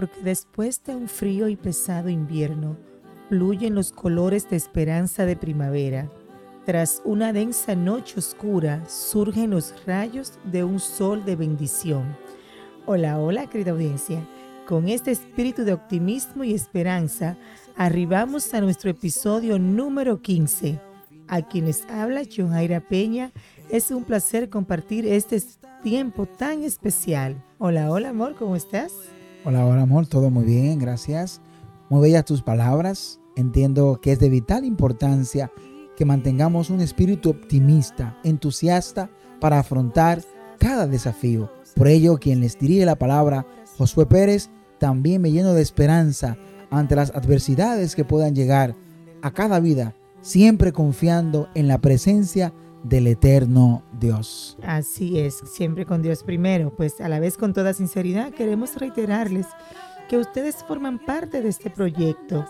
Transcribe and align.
porque 0.00 0.22
después 0.22 0.82
de 0.84 0.96
un 0.96 1.08
frío 1.08 1.46
y 1.50 1.56
pesado 1.56 2.08
invierno, 2.08 2.78
fluyen 3.28 3.74
los 3.74 3.92
colores 3.92 4.48
de 4.48 4.56
esperanza 4.56 5.26
de 5.26 5.36
primavera. 5.36 6.10
Tras 6.64 7.02
una 7.04 7.34
densa 7.34 7.74
noche 7.74 8.14
oscura, 8.18 8.82
surgen 8.88 9.50
los 9.50 9.74
rayos 9.84 10.38
de 10.44 10.64
un 10.64 10.80
sol 10.80 11.22
de 11.26 11.36
bendición. 11.36 12.16
Hola, 12.86 13.18
hola, 13.18 13.50
querida 13.50 13.72
audiencia. 13.72 14.26
Con 14.66 14.88
este 14.88 15.10
espíritu 15.10 15.64
de 15.64 15.74
optimismo 15.74 16.44
y 16.44 16.54
esperanza, 16.54 17.36
arribamos 17.76 18.54
a 18.54 18.62
nuestro 18.62 18.88
episodio 18.88 19.58
número 19.58 20.22
15. 20.22 20.80
A 21.28 21.42
quienes 21.42 21.84
habla 21.90 22.22
Johaira 22.24 22.80
Peña, 22.80 23.32
es 23.68 23.90
un 23.90 24.04
placer 24.04 24.48
compartir 24.48 25.06
este 25.06 25.42
tiempo 25.82 26.24
tan 26.24 26.62
especial. 26.62 27.44
Hola, 27.58 27.90
hola, 27.90 28.08
amor, 28.08 28.34
¿cómo 28.36 28.56
estás? 28.56 28.94
Hola, 29.42 29.64
hola, 29.64 29.82
amor, 29.82 30.06
todo 30.06 30.28
muy 30.28 30.44
bien, 30.44 30.78
gracias. 30.78 31.40
Muy 31.88 32.02
bellas 32.02 32.26
tus 32.26 32.42
palabras. 32.42 33.20
Entiendo 33.36 33.98
que 34.02 34.12
es 34.12 34.18
de 34.18 34.28
vital 34.28 34.66
importancia 34.66 35.50
que 35.96 36.04
mantengamos 36.04 36.68
un 36.68 36.82
espíritu 36.82 37.30
optimista, 37.30 38.18
entusiasta 38.22 39.08
para 39.40 39.58
afrontar 39.58 40.22
cada 40.58 40.86
desafío. 40.86 41.50
Por 41.74 41.88
ello, 41.88 42.18
quien 42.18 42.40
les 42.40 42.58
dirige 42.58 42.84
la 42.84 42.96
palabra, 42.96 43.46
Josué 43.78 44.04
Pérez, 44.04 44.50
también 44.78 45.22
me 45.22 45.32
lleno 45.32 45.54
de 45.54 45.62
esperanza 45.62 46.36
ante 46.70 46.94
las 46.94 47.10
adversidades 47.14 47.96
que 47.96 48.04
puedan 48.04 48.34
llegar 48.34 48.76
a 49.22 49.30
cada 49.30 49.58
vida, 49.58 49.94
siempre 50.20 50.72
confiando 50.72 51.48
en 51.54 51.66
la 51.66 51.80
presencia 51.80 52.52
del 52.82 53.06
eterno 53.06 53.82
Dios. 53.98 54.56
Así 54.62 55.18
es, 55.18 55.36
siempre 55.44 55.86
con 55.86 56.02
Dios 56.02 56.22
primero, 56.22 56.74
pues 56.74 57.00
a 57.00 57.08
la 57.08 57.20
vez 57.20 57.36
con 57.36 57.52
toda 57.52 57.74
sinceridad 57.74 58.32
queremos 58.32 58.76
reiterarles 58.76 59.46
que 60.08 60.18
ustedes 60.18 60.56
forman 60.66 60.98
parte 60.98 61.42
de 61.42 61.48
este 61.48 61.70
proyecto. 61.70 62.46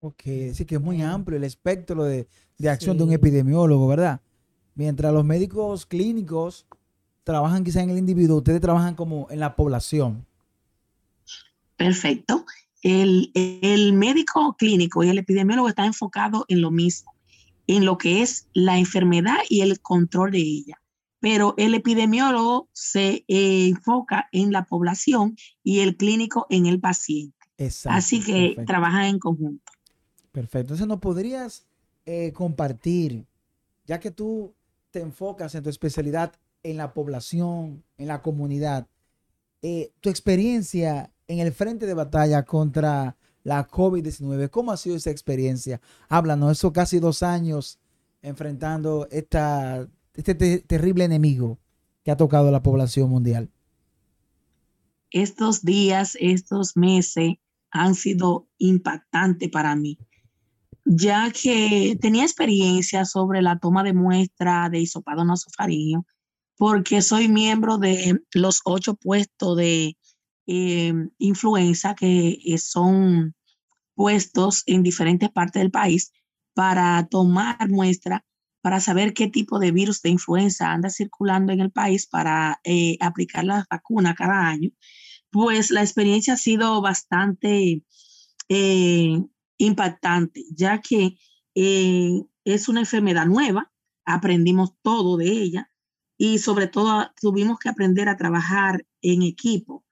Ok, 0.00 0.22
sí 0.54 0.64
que 0.64 0.76
es 0.76 0.80
muy 0.80 1.02
amplio 1.02 1.36
el 1.36 1.44
espectro 1.44 2.04
de, 2.04 2.28
de 2.58 2.68
acción 2.70 2.96
de 2.96 3.04
un 3.04 3.12
epidemiólogo, 3.12 3.86
¿verdad? 3.88 4.20
Mientras 4.74 5.12
los 5.12 5.24
médicos 5.24 5.84
clínicos 5.84 6.66
trabajan 7.24 7.64
quizá 7.64 7.82
en 7.82 7.90
el 7.90 7.98
individuo, 7.98 8.38
ustedes 8.38 8.60
trabajan 8.60 8.94
como 8.94 9.28
en 9.30 9.40
la 9.40 9.56
población. 9.56 10.26
Perfecto. 11.76 12.44
El, 12.82 13.30
el 13.34 13.92
médico 13.92 14.56
clínico 14.58 15.04
y 15.04 15.08
el 15.08 15.18
epidemiólogo 15.18 15.68
están 15.68 15.86
enfocados 15.86 16.44
en 16.48 16.60
lo 16.60 16.70
mismo, 16.70 17.14
en 17.66 17.84
lo 17.84 17.96
que 17.96 18.22
es 18.22 18.48
la 18.52 18.78
enfermedad 18.78 19.38
y 19.48 19.60
el 19.60 19.80
control 19.80 20.32
de 20.32 20.38
ella 20.38 20.82
pero 21.22 21.54
el 21.56 21.72
epidemiólogo 21.74 22.68
se 22.72 23.24
eh, 23.28 23.68
enfoca 23.68 24.28
en 24.32 24.50
la 24.50 24.64
población 24.64 25.36
y 25.62 25.78
el 25.78 25.96
clínico 25.96 26.48
en 26.50 26.66
el 26.66 26.80
paciente. 26.80 27.36
Así 27.84 28.24
que 28.24 28.56
trabajan 28.66 29.04
en 29.04 29.18
conjunto. 29.20 29.72
Perfecto. 30.32 30.74
Entonces, 30.74 30.86
¿nos 30.88 30.98
podrías 30.98 31.64
eh, 32.06 32.32
compartir, 32.32 33.24
ya 33.86 34.00
que 34.00 34.10
tú 34.10 34.52
te 34.90 34.98
enfocas 34.98 35.54
en 35.54 35.62
tu 35.62 35.70
especialidad 35.70 36.32
en 36.62 36.76
la 36.76 36.94
población, 36.94 37.84
en 37.98 38.08
la 38.08 38.22
comunidad, 38.22 38.86
eh, 39.62 39.92
tu 40.00 40.10
experiencia 40.10 41.12
en 41.28 41.38
el 41.38 41.52
frente 41.52 41.86
de 41.86 41.94
batalla 41.94 42.44
contra 42.44 43.16
la 43.44 43.68
COVID-19? 43.68 44.50
¿Cómo 44.50 44.72
ha 44.72 44.76
sido 44.76 44.96
esa 44.96 45.10
experiencia? 45.10 45.80
Háblanos, 46.08 46.52
eso 46.52 46.72
casi 46.72 46.98
dos 46.98 47.22
años 47.22 47.78
enfrentando 48.22 49.08
esta 49.10 49.88
este 50.14 50.34
terrible 50.60 51.04
enemigo 51.04 51.58
que 52.04 52.10
ha 52.10 52.16
tocado 52.16 52.48
a 52.48 52.52
la 52.52 52.62
población 52.62 53.10
mundial? 53.10 53.50
Estos 55.10 55.62
días, 55.62 56.16
estos 56.20 56.76
meses 56.76 57.34
han 57.70 57.94
sido 57.94 58.48
impactantes 58.58 59.50
para 59.50 59.74
mí, 59.76 59.98
ya 60.84 61.30
que 61.30 61.96
tenía 62.00 62.24
experiencia 62.24 63.04
sobre 63.04 63.40
la 63.40 63.58
toma 63.58 63.82
de 63.82 63.92
muestra 63.92 64.68
de 64.68 64.80
hisopado 64.80 65.24
nasofaringeo, 65.24 66.06
porque 66.62 67.02
soy 67.02 67.26
miembro 67.26 67.76
de 67.76 68.20
los 68.34 68.60
ocho 68.64 68.94
puestos 68.94 69.56
de 69.56 69.96
em, 70.46 71.10
influenza 71.18 71.96
que 71.96 72.38
eh, 72.44 72.56
son 72.58 73.34
puestos 73.96 74.62
en 74.66 74.84
diferentes 74.84 75.28
partes 75.30 75.60
del 75.60 75.72
país 75.72 76.12
para 76.54 77.08
tomar 77.10 77.68
muestra 77.68 78.24
para 78.60 78.78
saber 78.78 79.12
qué 79.12 79.26
tipo 79.26 79.58
de 79.58 79.72
virus 79.72 80.02
de 80.02 80.10
influenza 80.10 80.70
anda 80.70 80.88
circulando 80.88 81.52
en 81.52 81.58
el 81.58 81.72
país 81.72 82.06
para 82.06 82.60
eh, 82.62 82.96
aplicar 83.00 83.42
la 83.42 83.66
vacuna 83.68 84.14
cada 84.14 84.46
año, 84.46 84.70
pues 85.30 85.72
la 85.72 85.80
experiencia 85.82 86.34
ha 86.34 86.36
sido 86.36 86.80
bastante 86.80 87.82
eh, 88.48 89.20
impactante, 89.56 90.44
ya 90.54 90.80
que 90.80 91.16
eh, 91.56 92.22
es 92.44 92.68
una 92.68 92.80
enfermedad 92.80 93.26
nueva, 93.26 93.72
aprendimos 94.04 94.74
todo 94.82 95.16
de 95.16 95.26
ella 95.26 95.71
y 96.24 96.38
sobre 96.38 96.68
todo 96.68 97.10
tuvimos 97.20 97.58
que 97.58 97.68
aprender 97.68 98.08
a 98.08 98.16
trabajar 98.16 98.86
en 99.00 99.22
equipo, 99.22 99.84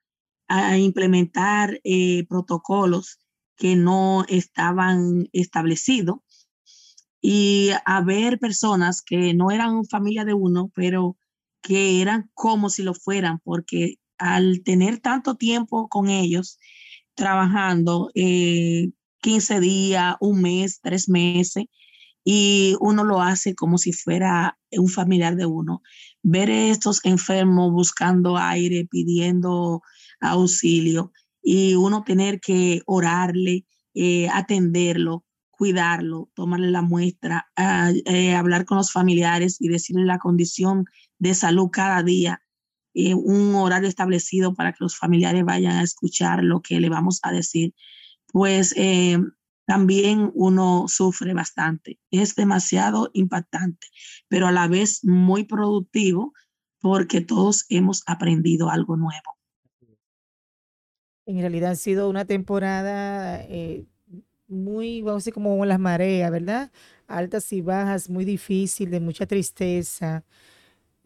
a 0.46 0.78
implementar 0.78 1.80
protocolos 2.28 3.18
que 3.56 3.74
no 3.74 4.24
estaban 4.28 5.28
establecidos 5.32 6.18
y 7.20 7.70
a 7.84 8.00
ver 8.02 8.38
personas 8.38 9.02
que 9.02 9.34
no 9.34 9.50
eran 9.50 9.84
familia 9.86 10.24
de 10.24 10.32
uno, 10.32 10.70
pero 10.72 11.16
que 11.62 12.00
eran 12.00 12.30
como 12.32 12.70
si 12.70 12.84
lo 12.84 12.94
fueran, 12.94 13.40
porque 13.40 13.96
al 14.16 14.62
tener 14.62 15.00
tanto 15.00 15.34
tiempo 15.34 15.88
con 15.88 16.10
ellos, 16.10 16.60
trabajando 17.14 18.12
eh, 18.14 18.92
15 19.20 19.58
días, 19.58 20.14
un 20.20 20.42
mes, 20.42 20.78
tres 20.80 21.08
meses, 21.08 21.64
y 22.24 22.76
uno 22.80 23.04
lo 23.04 23.20
hace 23.20 23.54
como 23.54 23.78
si 23.78 23.92
fuera 23.92 24.58
un 24.70 24.88
familiar 24.88 25.36
de 25.36 25.46
uno. 25.46 25.82
Ver 26.22 26.50
estos 26.50 27.00
enfermos 27.04 27.72
buscando 27.72 28.36
aire, 28.36 28.86
pidiendo 28.90 29.82
auxilio, 30.20 31.12
y 31.42 31.74
uno 31.74 32.04
tener 32.04 32.40
que 32.40 32.82
orarle, 32.86 33.64
eh, 33.94 34.28
atenderlo, 34.28 35.24
cuidarlo, 35.50 36.30
tomarle 36.34 36.70
la 36.70 36.82
muestra, 36.82 37.50
eh, 38.06 38.34
hablar 38.34 38.64
con 38.64 38.78
los 38.78 38.92
familiares 38.92 39.58
y 39.60 39.68
decirle 39.68 40.04
la 40.04 40.18
condición 40.18 40.84
de 41.18 41.34
salud 41.34 41.68
cada 41.70 42.02
día, 42.02 42.42
eh, 42.94 43.14
un 43.14 43.54
horario 43.54 43.88
establecido 43.88 44.54
para 44.54 44.72
que 44.72 44.78
los 44.80 44.96
familiares 44.96 45.44
vayan 45.44 45.76
a 45.76 45.82
escuchar 45.82 46.42
lo 46.42 46.60
que 46.62 46.80
le 46.80 46.88
vamos 46.88 47.20
a 47.22 47.32
decir, 47.32 47.74
pues 48.32 48.74
eh, 48.76 49.18
también 49.70 50.32
uno 50.34 50.86
sufre 50.88 51.32
bastante. 51.32 52.00
Es 52.10 52.34
demasiado 52.34 53.08
impactante, 53.12 53.86
pero 54.26 54.48
a 54.48 54.50
la 54.50 54.66
vez 54.66 55.04
muy 55.04 55.44
productivo 55.44 56.32
porque 56.80 57.20
todos 57.20 57.66
hemos 57.68 58.02
aprendido 58.08 58.68
algo 58.68 58.96
nuevo. 58.96 59.38
En 61.24 61.38
realidad 61.38 61.70
ha 61.70 61.76
sido 61.76 62.10
una 62.10 62.24
temporada 62.24 63.46
muy, 64.48 65.02
vamos 65.02 65.18
a 65.18 65.20
decir, 65.20 65.34
como 65.34 65.64
las 65.64 65.78
mareas, 65.78 66.32
¿verdad? 66.32 66.72
Altas 67.06 67.52
y 67.52 67.60
bajas, 67.60 68.10
muy 68.10 68.24
difícil, 68.24 68.90
de 68.90 68.98
mucha 68.98 69.24
tristeza, 69.24 70.24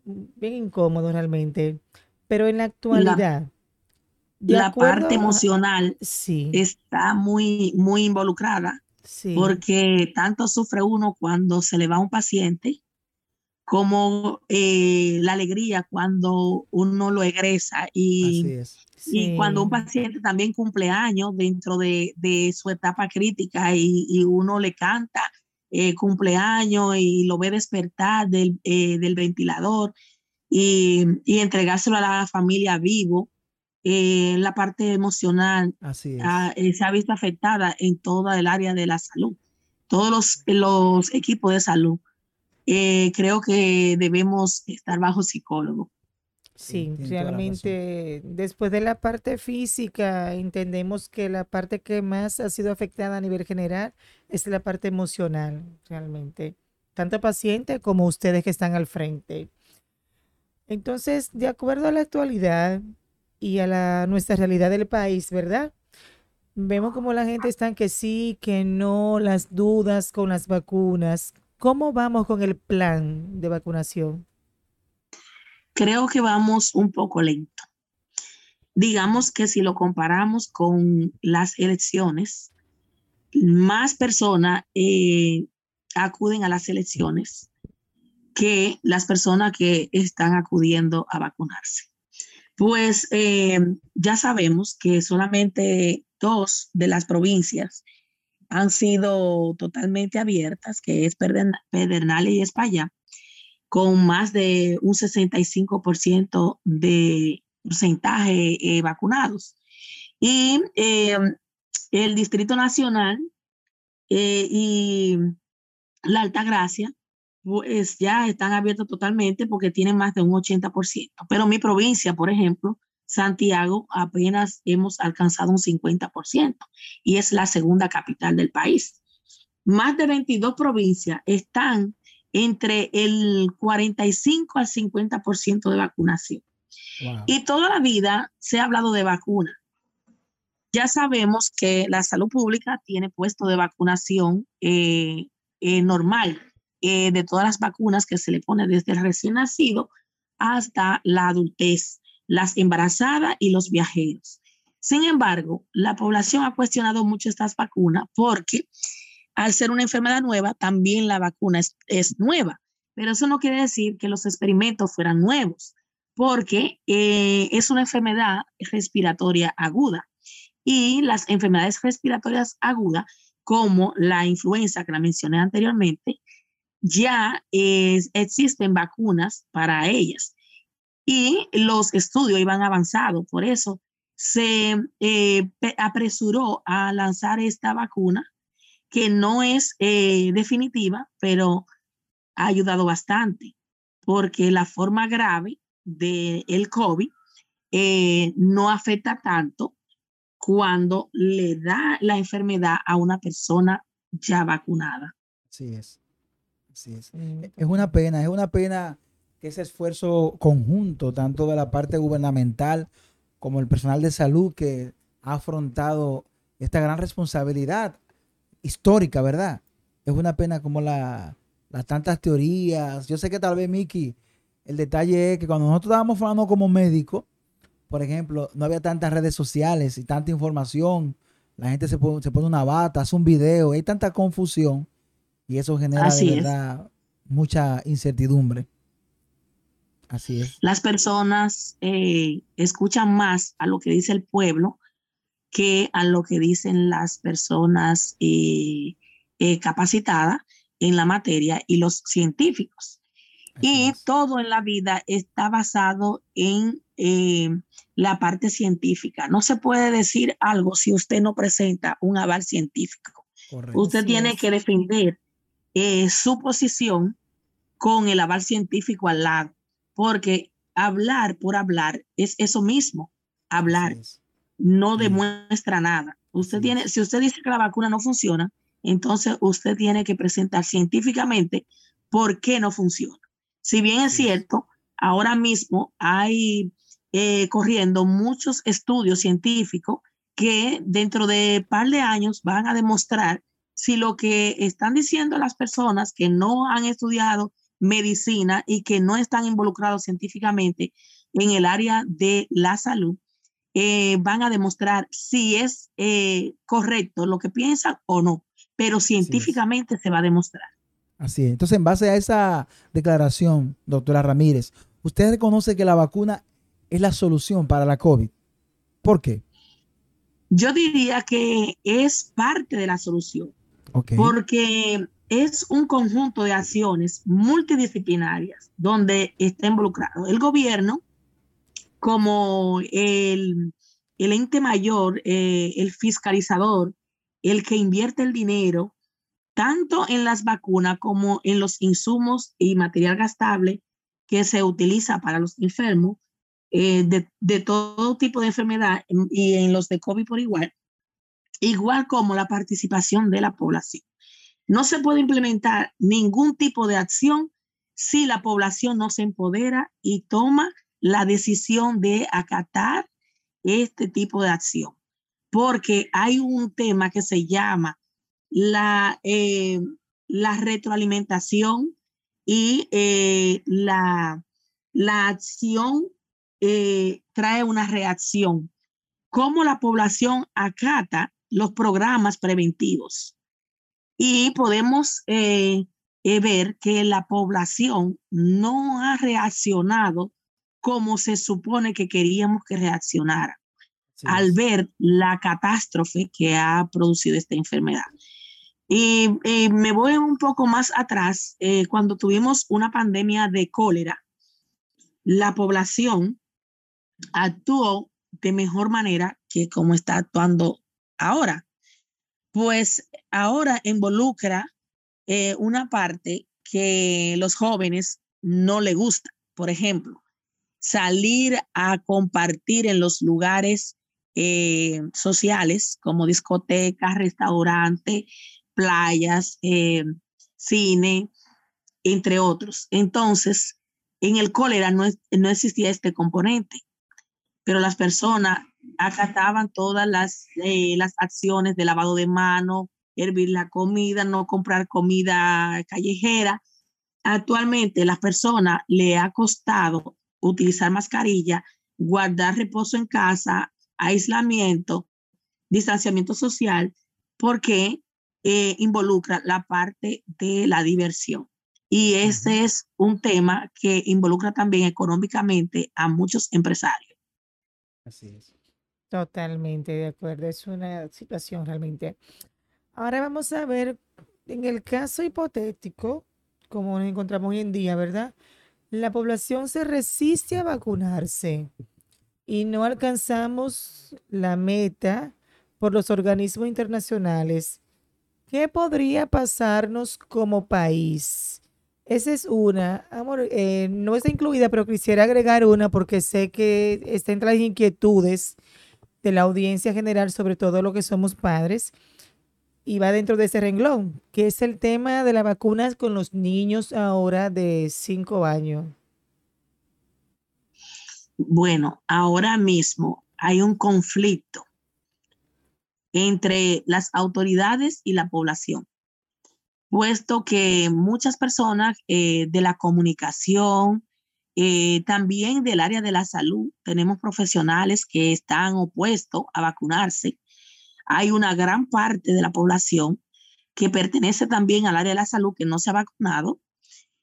bien 0.07 0.55
incómodo 0.55 1.13
realmente. 1.13 1.81
Pero 2.29 2.49
en 2.49 2.57
la 2.57 2.65
actualidad, 2.65 3.43
la, 3.43 3.53
parte 4.75 5.15
emocional 5.15 5.97
sí. 6.01 6.51
está 6.53 7.15
muy, 7.15 7.73
muy 7.77 8.05
involucrada, 8.05 8.83
sí. 9.03 9.35
porque 9.35 10.13
tanto 10.15 10.49
sufre 10.49 10.83
uno 10.83 11.15
cuando 11.19 11.63
se 11.63 11.79
le 11.79 11.87
va 11.87 11.99
un 11.99 12.11
paciente, 12.11 12.83
como 13.65 14.41
eh, 14.49 15.19
la 15.23 15.33
alegría 15.33 15.87
cuando 15.89 16.67
uno 16.71 17.11
lo 17.11 17.23
egresa 17.23 17.89
y 17.93 18.53
es. 18.53 18.85
Y 19.07 19.37
cuando 19.37 19.63
un 19.63 19.71
paciente 19.71 20.21
también 20.21 20.53
cumple 20.53 20.91
años 20.91 21.31
dentro 21.35 21.77
de, 21.77 22.15
su 22.55 22.71
etapa 22.71 23.09
crítica 23.09 23.75
y, 23.75 24.25
uno 24.25 24.59
le 24.59 24.75
canta 24.75 25.23
eh, 25.71 25.95
cumpleaños 25.95 26.97
y 26.97 27.25
lo 27.25 27.39
ve 27.39 27.51
despertar 27.51 28.29
del, 28.29 28.61
eh, 28.65 28.99
ventilador 29.15 29.93
y, 30.49 31.07
entregárselo 31.27 31.97
a 31.97 32.01
la 32.01 32.27
familia 32.27 32.79
vivo, 32.79 33.29
eh, 33.85 34.37
la 34.39 34.55
parte 34.55 34.93
emocional 34.93 35.75
se 35.93 36.21
ha 36.23 36.91
visto 36.93 37.13
afectada 37.13 37.75
en 37.79 37.99
toda 37.99 38.39
el 38.39 38.47
área 38.47 38.75
de 38.75 38.87
la 38.87 38.99
salud. 38.99 39.37
Todos 39.87 40.11
los, 40.11 40.43
los 40.47 41.15
equipos 41.15 41.53
de 41.53 41.61
salud. 41.61 41.99
creo 42.65 43.41
que 43.41 43.97
debemos 43.99 44.65
estar 44.67 44.99
bajo 44.99 45.23
psicólogo. 45.23 45.91
Sí, 46.57 46.95
realmente 46.99 48.21
después 48.23 48.71
de 48.71 48.81
la 48.81 49.01
parte 49.01 49.39
física 49.39 50.35
entendemos 50.35 51.09
que 51.09 51.29
la 51.29 51.43
parte 51.43 51.81
que 51.81 52.01
más 52.01 52.39
ha 52.39 52.49
sido 52.49 52.71
afectada 52.71 53.17
a 53.17 53.21
nivel 53.21 53.45
general 53.45 53.93
es 54.29 54.47
la 54.47 54.61
parte 54.61 54.87
emocional, 54.87 55.65
realmente, 55.89 56.55
tanto 56.95 57.21
paciente 57.21 57.81
como 57.81 58.07
ustedes 58.07 58.45
que 58.45 58.51
están 58.51 58.77
al 58.77 58.87
frente. 58.87 59.49
Entonces, 60.69 61.31
de 61.33 61.49
acuerdo 61.49 61.89
a 61.89 61.93
la 61.93 62.03
actualidad 62.03 62.81
y 63.45 63.59
a 63.59 63.67
la, 63.67 64.07
nuestra 64.07 64.37
realidad 64.37 64.71
del 64.71 64.87
país, 64.87 65.31
¿verdad? 65.31 65.73
Vemos 66.55 66.95
como 66.95 67.13
la 67.13 67.25
gente 67.25 67.49
está 67.49 67.75
que 67.75 67.89
sí, 67.89 68.39
que 68.41 68.65
no, 68.65 69.19
las 69.19 69.55
dudas 69.55 70.13
con 70.13 70.29
las 70.29 70.47
vacunas. 70.47 71.35
¿Cómo 71.59 71.93
vamos 71.93 72.27
con 72.27 72.43
el 72.43 72.57
plan 72.57 73.41
de 73.41 73.49
vacunación? 73.49 74.27
creo 75.75 76.07
que 76.07 76.21
vamos 76.21 76.75
un 76.75 76.91
poco 76.93 77.21
lento. 77.21 77.65
Digamos 78.75 79.31
que 79.31 79.47
si 79.47 79.61
lo 79.61 79.75
comparamos 79.75 80.49
con 80.49 81.13
las 81.21 81.59
elecciones, 81.59 82.53
más 83.35 83.95
personas 83.95 84.65
eh, 84.75 85.47
acuden 85.95 86.45
a 86.45 86.49
las 86.49 86.69
elecciones 86.69 87.51
que 88.35 88.79
las 88.83 89.07
personas 89.07 89.53
que 89.53 89.89
están 89.93 90.35
acudiendo 90.35 91.07
a 91.11 91.19
vacunarse. 91.19 91.94
Pues 92.57 93.09
eh, 93.11 93.59
ya 93.95 94.17
sabemos 94.17 94.77
que 94.79 95.03
solamente 95.03 96.05
dos 96.21 96.71
de 96.73 96.89
las 96.89 97.05
provincias 97.05 97.85
han 98.49 98.71
sido 98.71 99.55
totalmente 99.59 100.19
abiertas, 100.19 100.81
que 100.81 101.07
es 101.07 101.17
Pedernales 101.17 102.33
y 102.33 102.43
España, 102.43 102.91
con 103.69 104.07
más 104.07 104.33
de 104.33 104.79
un 104.83 104.95
65% 104.95 106.61
de 106.63 107.43
porcentaje 107.63 108.59
eh, 108.61 108.83
vacunados. 108.83 109.57
Y 110.21 110.63
eh, 110.77 111.19
el 111.91 112.15
Distrito 112.15 112.55
Nacional 112.55 113.19
y 114.09 115.19
la 116.05 116.21
Alta 116.21 116.45
Gracia, 116.45 116.93
pues 117.45 117.99
ya 117.99 118.27
están 118.27 118.53
abiertos 118.53 118.87
totalmente 118.89 119.47
porque 119.47 119.71
tienen 119.71 119.99
más 119.99 120.15
de 120.15 120.23
un 120.23 120.31
80%. 120.31 121.11
Pero 121.29 121.47
mi 121.47 121.59
provincia, 121.59 122.15
por 122.15 122.31
ejemplo, 122.31 122.79
Santiago, 123.05 123.87
apenas 123.91 124.63
hemos 124.65 124.99
alcanzado 124.99 125.51
un 125.51 125.59
50% 125.59 126.57
y 127.03 127.19
es 127.19 127.33
la 127.33 127.45
segunda 127.45 127.91
capital 127.91 128.35
del 128.37 128.51
país. 128.51 129.03
Más 129.63 129.97
de 129.99 130.07
22 130.07 130.55
provincias 130.55 131.21
están 131.27 131.95
entre 132.33 132.89
el 132.95 133.49
45 133.59 134.59
al 134.59 134.67
50% 134.67 135.71
de 135.71 135.77
vacunación. 135.77 136.43
Y 137.27 137.45
toda 137.45 137.69
la 137.69 137.81
vida 137.81 138.33
se 138.39 138.59
ha 138.59 138.65
hablado 138.65 138.93
de 138.93 139.05
vacuna. 139.05 139.53
Ya 140.73 140.89
sabemos 140.89 141.53
que 141.55 141.87
la 141.89 142.03
salud 142.03 142.29
pública 142.29 142.81
tiene 142.85 143.11
puesto 143.11 143.47
de 143.47 143.57
vacunación 143.57 144.47
eh, 144.61 145.27
eh, 145.61 145.83
normal 145.83 146.41
eh, 146.87 147.11
de 147.13 147.25
todas 147.25 147.45
las 147.47 147.59
vacunas 147.59 148.05
que 148.05 148.19
se 148.19 148.31
le 148.31 148.41
pone 148.41 148.67
desde 148.67 148.93
el 148.93 149.01
recién 149.01 149.35
nacido 149.35 149.89
hasta 150.39 151.01
la 151.03 151.29
adultez, 151.29 152.01
las 152.27 152.57
embarazadas 152.59 153.37
y 153.39 153.51
los 153.51 153.71
viajeros. 153.71 154.43
Sin 154.81 155.05
embargo, 155.05 155.65
la 155.73 155.97
población 155.97 156.45
ha 156.45 156.55
cuestionado 156.55 157.07
mucho 157.07 157.31
estas 157.31 157.57
vacunas 157.57 158.05
porque 158.15 158.69
al 159.35 159.55
ser 159.55 159.71
una 159.71 159.83
enfermedad 159.83 160.21
nueva, 160.21 160.53
también 160.53 161.09
la 161.09 161.19
vacuna 161.19 161.61
es, 161.87 162.19
nueva. 162.19 162.61
Pero 162.95 163.13
eso 163.13 163.27
no 163.27 163.39
quiere 163.39 163.63
decir 163.63 163.97
que 163.97 164.09
los 164.09 164.27
experimentos 164.27 164.95
fueran 164.95 165.21
nuevos, 165.21 165.75
porque 166.15 166.81
eh, 166.87 167.49
es 167.51 167.71
una 167.71 167.81
enfermedad 167.81 168.43
respiratoria 168.59 169.55
aguda. 169.57 170.07
Y 170.65 171.01
las 171.01 171.29
enfermedades 171.31 171.81
respiratorias 171.83 172.59
agudas, 172.61 173.05
como 173.43 173.95
la 173.97 174.27
influenza 174.27 174.85
que 174.85 174.93
la 174.93 175.01
mencioné 175.01 175.39
anteriormente, 175.39 176.21
ya 176.85 177.43
existen 177.51 178.75
vacunas 178.75 179.47
para 179.51 179.89
ellas. 179.89 180.35
Y 181.07 181.49
los 181.53 181.93
estudios 181.95 182.39
iban 182.39 182.63
avanzados, 182.63 183.25
por 183.31 183.45
eso 183.45 183.81
se 184.17 184.77
eh, 185.01 185.51
apresuró 185.79 186.63
a 186.67 186.93
lanzar 186.93 187.41
esta 187.41 187.75
vacuna 187.75 188.25
que 188.91 189.09
no 189.09 189.43
es 189.43 189.75
eh, 189.79 190.31
definitiva, 190.33 191.09
pero 191.19 191.67
ha 192.37 192.47
ayudado 192.47 192.85
bastante, 192.85 193.57
porque 194.05 194.51
la 194.51 194.67
forma 194.67 195.09
grave 195.09 195.59
del 195.85 196.45
el 196.47 196.69
COVID 196.69 197.09
eh, 197.73 198.33
no 198.37 198.71
afecta 198.71 199.21
tanto 199.23 199.75
cuando 200.39 201.09
le 201.13 201.57
da 201.57 201.99
la 202.01 202.19
enfermedad 202.19 202.77
a 202.87 202.97
una 202.97 203.19
persona 203.19 203.83
ya 204.13 204.45
vacunada. 204.45 205.17
Así 205.49 205.75
es. 205.75 206.04
Así 206.75 206.93
es. 206.93 207.13
Es 207.55 207.67
una 207.67 207.93
pena, 207.93 208.21
es 208.21 208.27
una 208.27 208.49
pena 208.49 208.99
que 209.39 209.47
ese 209.47 209.63
esfuerzo 209.63 210.35
conjunto, 210.41 211.15
tanto 211.15 211.47
de 211.47 211.55
la 211.55 211.71
parte 211.71 211.99
gubernamental 211.99 212.89
como 213.39 213.61
el 213.61 213.69
personal 213.69 214.03
de 214.03 214.11
salud 214.11 214.55
que 214.55 214.93
ha 215.23 215.35
afrontado 215.35 216.25
esta 216.59 216.81
gran 216.81 216.99
responsabilidad 216.99 218.01
histórica, 218.61 219.23
¿verdad? 219.23 219.61
Es 220.05 220.15
una 220.15 220.35
pena 220.35 220.63
como 220.63 220.81
la, 220.81 221.37
las 221.71 221.87
tantas 221.87 222.21
teorías. 222.21 223.07
Yo 223.07 223.19
sé 223.19 223.31
que 223.31 223.39
tal 223.39 223.55
vez, 223.55 223.69
Miki, 223.69 224.17
el 224.65 224.77
detalle 224.77 225.35
es 225.35 225.39
que 225.39 225.47
cuando 225.47 225.69
nosotros 225.69 225.93
estábamos 225.93 226.21
hablando 226.21 226.49
como 226.49 226.67
médicos, 226.67 227.23
por 227.87 228.03
ejemplo, 228.03 228.51
no 228.53 228.65
había 228.65 228.81
tantas 228.81 229.13
redes 229.13 229.37
sociales 229.37 229.97
y 229.97 230.03
tanta 230.03 230.33
información. 230.33 231.15
La 231.57 231.71
gente 231.71 231.87
se 231.87 231.99
pone, 231.99 232.21
se 232.21 232.33
pone 232.33 232.49
una 232.49 232.65
bata, 232.65 233.03
hace 233.03 233.15
un 233.15 233.23
video, 233.23 233.71
hay 233.71 233.85
tanta 233.85 234.13
confusión 234.13 234.89
Y 235.47 235.59
eso 235.59 235.79
genera 235.79 236.09
de 236.09 236.31
verdad 236.31 236.91
mucha 237.25 237.83
incertidumbre. 237.85 238.67
Así 240.09 240.41
es. 240.41 240.59
Las 240.61 240.81
personas 240.81 241.77
eh, 241.81 242.43
escuchan 242.57 243.15
más 243.15 243.55
a 243.59 243.67
lo 243.67 243.79
que 243.79 243.91
dice 243.91 244.13
el 244.13 244.23
pueblo 244.23 244.79
que 245.51 245.89
a 245.93 246.05
lo 246.05 246.23
que 246.23 246.39
dicen 246.39 246.91
las 246.91 247.19
personas 247.19 248.17
eh, 248.21 248.97
eh, 249.39 249.61
capacitadas 249.61 250.39
en 250.81 250.97
la 250.97 251.05
materia 251.05 251.63
y 251.67 251.77
los 251.79 252.03
científicos. 252.07 253.01
y 253.61 253.93
todo 254.05 254.41
en 254.41 254.51
la 254.51 254.61
vida 254.63 255.05
está 255.07 255.49
basado 255.49 256.25
en 256.35 256.83
la 257.95 258.19
parte 258.19 258.51
científica. 258.51 259.29
No 259.29 259.43
se 259.43 259.57
puede 259.57 259.93
decir 259.93 260.37
algo 260.41 260.75
si 260.75 260.93
usted 260.93 261.23
no 261.23 261.37
presenta 261.37 261.97
un 262.01 262.19
aval 262.19 262.43
científico. 262.43 263.27
Usted 263.75 264.05
tiene 264.05 264.37
que 264.37 264.51
defender 264.51 265.21
su 265.75 266.39
posición 266.39 267.17
con 267.79 268.09
el 268.09 268.21
aval 268.21 268.43
científico 268.43 269.09
al 269.09 269.23
lado 269.23 269.55
porque 269.95 270.53
hablar 270.75 271.39
por 271.39 271.57
hablar 271.57 272.05
es 272.17 272.35
eso 272.39 272.63
mismo, 272.63 273.11
hablar. 273.49 273.97
No 274.59 274.97
demuestra 274.97 275.81
nada. 275.81 276.19
Usted 276.33 276.61
tiene, 276.61 276.89
si 276.89 277.01
usted 277.01 277.21
dice 277.21 277.41
que 277.43 277.51
la 277.51 277.59
vacuna 277.59 277.89
no 277.89 278.01
funciona, 278.01 278.51
entonces 278.83 279.37
usted 279.41 279.77
tiene 279.77 280.05
que 280.05 280.17
presentar 280.17 280.65
científicamente 280.65 281.67
por 282.11 282.41
qué 282.41 282.61
no 282.61 282.71
funciona. 282.71 283.19
Si 283.63 283.81
bien 283.81 284.03
es 284.03 284.13
cierto, 284.13 284.69
ahora 284.97 285.37
mismo 285.37 285.95
hay 285.99 286.73
eh, 287.13 287.49
corriendo 287.49 288.05
muchos 288.05 288.63
estudios 288.65 289.21
científicos 289.21 290.01
que 290.35 290.81
dentro 290.85 291.27
de 291.27 291.59
un 291.63 291.69
par 291.69 291.89
de 291.89 292.01
años 292.01 292.43
van 292.43 292.67
a 292.67 292.75
demostrar 292.75 293.43
si 293.75 293.97
lo 293.97 294.17
que 294.17 294.57
están 294.59 294.95
diciendo 294.95 295.39
las 295.39 295.55
personas 295.55 296.13
que 296.13 296.29
no 296.29 296.69
han 296.69 296.85
estudiado 296.85 297.53
medicina 297.81 298.63
y 298.67 298.83
que 298.83 299.01
no 299.01 299.17
están 299.17 299.45
involucrados 299.45 300.03
científicamente 300.05 300.93
en 301.33 301.51
el 301.51 301.67
área 301.67 302.05
de 302.07 302.47
la 302.51 302.77
salud, 302.77 303.17
eh, 303.75 304.17
van 304.21 304.43
a 304.43 304.51
demostrar 304.51 305.09
si 305.11 305.57
es 305.57 305.91
eh, 305.97 306.55
correcto 306.65 307.27
lo 307.27 307.39
que 307.39 307.51
piensan 307.51 307.97
o 308.07 308.23
no, 308.23 308.45
pero 308.77 309.01
científicamente 309.01 309.99
se 309.99 310.11
va 310.11 310.19
a 310.19 310.23
demostrar. 310.23 310.69
Así 311.19 311.45
es. 311.45 311.51
Entonces, 311.51 311.77
en 311.77 311.85
base 311.85 312.09
a 312.09 312.17
esa 312.17 312.69
declaración, 312.93 313.77
doctora 313.87 314.23
Ramírez, 314.23 314.73
¿usted 315.03 315.31
reconoce 315.31 315.77
que 315.77 315.85
la 315.85 315.95
vacuna 315.97 316.45
es 316.91 317.01
la 317.01 317.13
solución 317.13 317.67
para 317.67 317.85
la 317.85 317.97
COVID? 317.97 318.29
¿Por 319.03 319.21
qué? 319.21 319.43
Yo 320.51 320.73
diría 320.73 321.23
que 321.23 321.77
es 321.83 322.33
parte 322.35 322.77
de 322.77 322.87
la 322.87 322.99
solución. 322.99 323.53
Porque 324.17 325.07
es 325.29 325.67
un 325.69 325.87
conjunto 325.87 326.43
de 326.43 326.53
acciones 326.53 327.23
multidisciplinarias 327.25 328.73
donde 328.77 329.35
está 329.39 329.69
involucrado 329.69 330.27
el 330.27 330.39
gobierno 330.39 331.03
como 331.99 332.81
el, 332.93 333.73
ente 334.19 334.61
mayor, 334.61 335.23
eh, 335.25 335.73
el 335.77 335.93
fiscalizador, 335.93 336.95
el 337.43 337.63
que 337.63 337.77
invierte 337.77 338.23
el 338.23 338.33
dinero, 338.33 338.95
tanto 339.55 340.07
en 340.09 340.25
las 340.25 340.45
vacunas 340.45 340.99
como 340.99 341.41
en 341.45 341.61
los 341.61 341.81
insumos 341.81 342.55
y 342.59 342.75
material 342.75 343.17
gastable 343.17 343.83
que 344.27 344.45
se 344.45 344.63
utiliza 344.63 345.21
para 345.21 345.39
los 345.39 345.59
enfermos 345.59 346.19
eh, 346.71 347.05
de, 347.05 347.31
de, 347.41 347.61
todo 347.61 348.17
tipo 348.19 348.41
de 348.41 348.49
enfermedad 348.49 349.05
y 349.31 349.55
en 349.55 349.73
los 349.73 349.89
de 349.89 350.01
COVID 350.01 350.27
por 350.27 350.41
igual, 350.41 350.75
igual 351.65 352.07
como 352.07 352.35
la 352.35 352.47
participación 352.47 353.31
de 353.31 353.41
la 353.41 353.57
población. 353.57 354.03
No 354.67 354.85
se 354.85 355.01
puede 355.01 355.21
implementar 355.21 355.93
ningún 355.99 356.57
tipo 356.57 356.87
de 356.87 356.97
acción 356.97 357.53
si 357.95 358.27
la 358.27 358.43
población 358.43 358.99
no 358.99 359.11
se 359.11 359.23
empodera 359.23 359.93
y 360.03 360.23
toma 360.23 360.73
la 361.01 361.25
decisión 361.25 362.01
de 362.01 362.27
acatar 362.33 363.09
este 363.63 364.09
tipo 364.09 364.43
de 364.43 364.49
acción. 364.49 364.97
Porque 365.51 366.09
hay 366.13 366.39
un 366.41 366.75
tema 366.75 367.11
que 367.11 367.23
se 367.23 367.47
llama 367.47 367.99
la, 368.51 369.21
eh, 369.23 369.81
la 370.27 370.57
retroalimentación 370.57 371.97
y 372.45 372.89
eh, 372.91 373.63
la, 373.67 374.43
la 374.93 375.29
acción 375.29 376.09
eh, 376.61 377.23
trae 377.33 377.65
una 377.65 377.87
reacción. 377.87 378.73
¿Cómo 379.29 379.65
la 379.65 379.79
población 379.81 380.47
acata 380.55 381.33
los 381.51 381.73
programas 381.73 382.39
preventivos? 382.39 383.37
y 384.17 384.53
podemos 384.53 385.23
eh, 385.27 385.87
eh, 386.23 386.41
ver 386.41 386.77
que 386.81 387.05
la 387.05 387.27
población 387.27 388.19
no 388.31 389.03
ha 389.03 389.17
reaccionado 389.17 390.33
como 390.81 391.19
se 391.19 391.37
supone 391.37 391.95
que 391.95 392.09
queríamos 392.09 392.63
que 392.65 392.77
reaccionara 392.77 393.59
al 394.25 394.53
ver 394.53 394.91
la 394.99 395.39
catástrofe 395.41 396.31
que 396.33 396.57
ha 396.57 396.89
producido 396.91 397.37
esta 397.37 397.57
enfermedad. 397.57 398.05
Y 398.87 399.29
me 399.73 399.93
voy 399.93 400.17
un 400.17 400.37
poco 400.37 400.67
más 400.67 400.93
atrás, 400.95 401.57
eh, 401.59 401.87
cuando 401.87 402.17
tuvimos 402.17 402.67
una 402.69 402.91
pandemia 402.91 403.49
de 403.49 403.71
cólera, 403.71 404.25
la 405.25 405.55
población 405.55 406.41
actuó 407.33 408.11
de 408.31 408.53
mejor 408.53 408.89
manera 408.89 409.39
que 409.49 409.69
como 409.69 409.95
está 409.95 410.17
actuando 410.17 410.84
ahora 411.19 411.67
pues 412.55 413.11
ahora 413.33 413.81
involucra 413.83 414.65
eh, 415.27 415.57
una 415.59 415.89
parte 415.89 416.47
que 416.63 417.35
los 417.37 417.57
jóvenes 417.57 418.21
no 418.43 418.81
le 418.81 418.95
gusta. 418.95 419.29
Por 419.55 419.71
ejemplo, 419.71 420.23
salir 420.79 421.59
a 421.75 421.99
compartir 421.99 422.87
en 422.87 423.01
los 423.01 423.23
lugares 423.23 423.97
eh, 424.37 425.01
sociales 425.13 425.99
como 426.01 426.27
discotecas, 426.27 427.17
restaurantes, 427.17 428.25
playas, 428.75 429.59
eh, 429.63 430.05
cine, 430.55 431.31
entre 432.05 432.39
otros. 432.39 432.87
Entonces, 432.93 433.81
en 434.21 434.37
el 434.37 434.53
cólera 434.53 434.93
no, 434.93 435.07
no 435.33 435.51
existía 435.51 435.91
este 435.91 436.15
componente, 436.15 436.79
pero 437.65 437.81
las 437.81 437.97
personas 437.97 438.61
acataban 438.99 439.71
todas 439.71 440.07
las, 440.07 440.47
eh, 440.63 440.97
las 440.97 441.15
acciones 441.19 441.77
de 441.77 441.85
lavado 441.85 442.15
de 442.15 442.27
mano, 442.27 442.91
hervir 443.17 443.51
la 443.51 443.69
comida, 443.69 444.25
no 444.25 444.47
comprar 444.47 444.89
comida 444.89 445.83
callejera. 445.89 446.63
Actualmente 447.23 448.05
las 448.05 448.19
personas 448.19 448.83
le 448.89 449.17
ha 449.17 449.31
costado 449.31 450.17
utilizar 450.41 450.91
mascarilla, 450.91 451.65
guardar 451.97 452.57
reposo 452.57 452.97
en 452.97 453.07
casa, 453.07 453.73
aislamiento, 453.97 455.09
distanciamiento 455.71 456.35
social, 456.35 456.95
porque 457.39 458.01
eh, 458.43 458.77
involucra 458.79 459.41
la 459.45 459.63
parte 459.63 460.23
de 460.27 460.67
la 460.67 460.83
diversión. 460.83 461.49
Y 461.89 462.15
ese 462.15 462.65
es 462.65 462.89
un 462.97 463.21
tema 463.21 463.71
que 463.81 464.03
involucra 464.05 464.53
también 464.53 464.87
económicamente 464.87 465.93
a 465.95 466.09
muchos 466.09 466.53
empresarios. 466.53 467.13
Así 468.05 468.29
es. 468.29 468.55
Totalmente 469.15 469.93
de 469.93 470.07
acuerdo, 470.07 470.49
es 470.49 470.67
una 470.67 471.07
situación 471.07 471.65
realmente. 471.65 472.17
Ahora 472.95 473.21
vamos 473.21 473.53
a 473.53 473.65
ver, 473.65 473.97
en 474.49 474.65
el 474.65 474.83
caso 474.83 475.23
hipotético, 475.23 476.25
como 476.69 476.99
nos 476.99 477.07
encontramos 477.07 477.51
hoy 477.51 477.61
en 477.61 477.71
día, 477.71 477.95
¿verdad? 477.95 478.35
La 478.91 479.13
población 479.13 479.69
se 479.69 479.85
resiste 479.85 480.57
a 480.57 480.65
vacunarse 480.65 481.71
y 482.45 482.65
no 482.65 482.83
alcanzamos 482.83 484.17
la 484.29 484.57
meta 484.57 485.33
por 485.79 485.93
los 485.93 486.11
organismos 486.11 486.67
internacionales. 486.67 487.81
¿Qué 488.47 488.67
podría 488.67 489.27
pasarnos 489.27 490.19
como 490.19 490.67
país? 490.67 491.63
Esa 492.05 492.33
es 492.33 492.47
una. 492.47 493.07
Amor, 493.13 493.47
eh, 493.53 493.87
no 493.93 494.17
está 494.17 494.29
incluida, 494.29 494.71
pero 494.71 494.85
quisiera 494.85 495.23
agregar 495.23 495.65
una 495.65 495.89
porque 495.89 496.21
sé 496.21 496.51
que 496.51 497.01
está 497.07 497.31
entre 497.31 497.53
las 497.53 497.61
inquietudes 497.61 498.57
de 499.25 499.33
la 499.33 499.41
audiencia 499.41 499.93
general, 499.93 500.31
sobre 500.31 500.55
todo 500.55 500.83
lo 500.83 500.93
que 500.93 501.03
somos 501.03 501.35
padres, 501.35 501.93
y 502.85 502.99
va 502.99 503.11
dentro 503.11 503.37
de 503.37 503.47
ese 503.47 503.61
renglón, 503.61 504.21
que 504.31 504.47
es 504.47 504.63
el 504.63 504.79
tema 504.79 505.25
de 505.25 505.33
las 505.33 505.43
vacunas 505.43 505.97
con 505.97 506.15
los 506.15 506.35
niños 506.35 506.93
ahora 506.93 507.51
de 507.51 507.89
cinco 507.91 508.45
años. 508.45 508.87
Bueno, 511.37 512.03
ahora 512.07 512.59
mismo 512.59 513.25
hay 513.39 513.63
un 513.63 513.75
conflicto 513.75 514.65
entre 516.13 516.85
las 516.87 517.11
autoridades 517.13 518.03
y 518.05 518.13
la 518.13 518.29
población, 518.29 518.87
puesto 519.89 520.45
que 520.45 520.91
muchas 520.91 521.39
personas 521.39 521.99
eh, 522.07 522.47
de 522.51 522.61
la 522.61 522.75
comunicación, 522.75 524.05
eh, 524.57 525.03
también 525.05 525.65
del 525.65 525.81
área 525.81 526.01
de 526.01 526.13
la 526.13 526.25
salud, 526.25 526.71
tenemos 526.85 527.19
profesionales 527.19 528.07
que 528.07 528.33
están 528.33 528.75
opuestos 528.75 529.45
a 529.53 529.61
vacunarse. 529.61 530.39
Hay 531.07 531.31
una 531.31 531.55
gran 531.55 531.87
parte 531.87 532.33
de 532.33 532.43
la 532.43 532.53
población 532.53 533.21
que 533.75 533.91
pertenece 533.91 534.47
también 534.47 534.87
al 534.87 534.97
área 534.97 535.11
de 535.11 535.17
la 535.17 535.27
salud 535.27 535.55
que 535.57 535.65
no 535.65 535.79
se 535.79 535.91
ha 535.91 535.95
vacunado. 535.95 536.61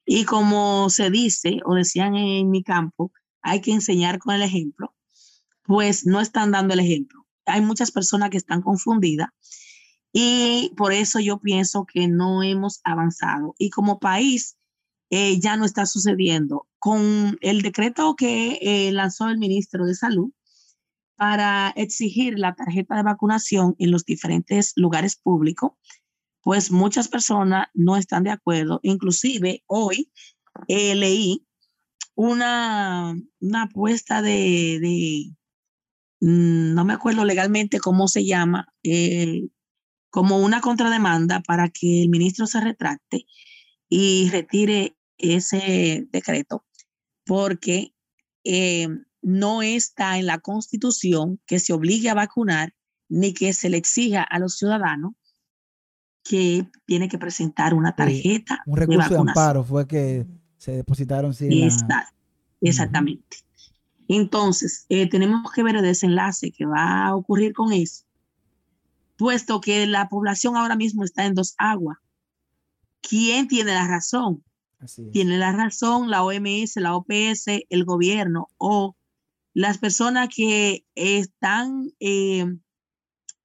Y 0.05 0.25
como 0.25 0.89
se 0.89 1.09
dice 1.09 1.59
o 1.65 1.75
decían 1.75 2.15
en 2.15 2.49
mi 2.49 2.63
campo, 2.63 3.11
hay 3.41 3.61
que 3.61 3.71
enseñar 3.71 4.19
con 4.19 4.35
el 4.35 4.41
ejemplo, 4.41 4.93
pues 5.63 6.05
no 6.05 6.19
están 6.19 6.51
dando 6.51 6.73
el 6.73 6.81
ejemplo. 6.81 7.25
Hay 7.45 7.61
muchas 7.61 7.91
personas 7.91 8.29
que 8.29 8.37
están 8.37 8.61
confundidas 8.61 9.29
y 10.11 10.73
por 10.75 10.91
eso 10.91 11.19
yo 11.19 11.39
pienso 11.39 11.85
que 11.85 12.07
no 12.07 12.43
hemos 12.43 12.81
avanzado. 12.83 13.55
Y 13.57 13.69
como 13.69 13.99
país 13.99 14.57
eh, 15.11 15.39
ya 15.39 15.57
no 15.57 15.65
está 15.65 15.85
sucediendo. 15.85 16.67
Con 16.79 17.37
el 17.41 17.61
decreto 17.61 18.15
que 18.15 18.57
eh, 18.61 18.91
lanzó 18.91 19.29
el 19.29 19.37
ministro 19.37 19.85
de 19.85 19.93
Salud 19.93 20.31
para 21.17 21.71
exigir 21.75 22.39
la 22.39 22.55
tarjeta 22.55 22.95
de 22.95 23.03
vacunación 23.03 23.75
en 23.77 23.91
los 23.91 24.05
diferentes 24.05 24.71
lugares 24.75 25.17
públicos, 25.17 25.73
pues 26.41 26.71
muchas 26.71 27.09
personas 27.09 27.67
no 27.73 27.97
están 27.97 28.23
de 28.23 28.31
acuerdo. 28.31 28.79
Inclusive 28.83 29.63
hoy 29.67 30.11
eh, 30.67 30.95
leí 30.95 31.45
una, 32.15 33.15
una 33.39 33.63
apuesta 33.63 34.21
de, 34.21 34.79
de, 34.81 35.35
mm, 36.21 36.73
no 36.73 36.85
me 36.85 36.93
acuerdo 36.93 37.25
legalmente 37.25 37.79
cómo 37.79 38.07
se 38.07 38.25
llama, 38.25 38.73
eh, 38.83 39.49
como 40.09 40.37
una 40.39 40.61
contrademanda 40.61 41.41
para 41.41 41.69
que 41.69 42.03
el 42.03 42.09
ministro 42.09 42.47
se 42.47 42.61
retracte 42.61 43.25
y 43.89 44.29
retire 44.29 44.95
ese 45.21 46.07
decreto, 46.11 46.65
porque 47.25 47.93
eh, 48.43 48.87
no 49.21 49.61
está 49.61 50.17
en 50.17 50.25
la 50.25 50.39
constitución 50.39 51.39
que 51.45 51.59
se 51.59 51.73
obligue 51.73 52.09
a 52.09 52.15
vacunar 52.15 52.73
ni 53.09 53.33
que 53.33 53.53
se 53.53 53.69
le 53.69 53.77
exija 53.77 54.23
a 54.23 54.39
los 54.39 54.57
ciudadanos 54.57 55.13
que 56.23 56.67
tiene 56.85 57.07
que 57.07 57.17
presentar 57.17 57.73
una 57.73 57.95
tarjeta. 57.95 58.61
un 58.65 58.77
recurso 58.77 59.09
de, 59.09 59.19
amparo 59.19 59.63
fue 59.63 59.87
que 59.87 60.25
se 60.57 60.71
depositaron. 60.71 61.33
Exactamente. 62.61 63.37
Entonces, 64.07 64.85
eh, 64.89 65.09
tenemos 65.09 65.51
que 65.51 65.63
ver 65.63 65.77
el 65.77 65.83
desenlace 65.83 66.51
que 66.51 66.65
va 66.65 67.07
a 67.07 67.15
ocurrir 67.15 67.53
con 67.53 67.71
eso, 67.71 68.03
puesto 69.17 69.61
que 69.61 69.87
la 69.87 70.09
población 70.09 70.57
ahora 70.57 70.75
mismo 70.75 71.03
está 71.03 71.25
en 71.25 71.33
dos 71.33 71.55
aguas. 71.57 71.97
¿Quién 73.01 73.47
tiene 73.47 73.73
la 73.73 73.87
razón? 73.87 74.43
Tiene 75.11 75.37
la 75.37 75.51
razón 75.51 76.09
la 76.09 76.23
OMS, 76.23 76.75
la 76.77 76.95
OPS, 76.95 77.65
el 77.69 77.85
gobierno 77.85 78.47
o 78.57 78.95
las 79.53 79.77
personas 79.77 80.29
que 80.33 80.85
están 80.95 81.91
eh, 81.99 82.45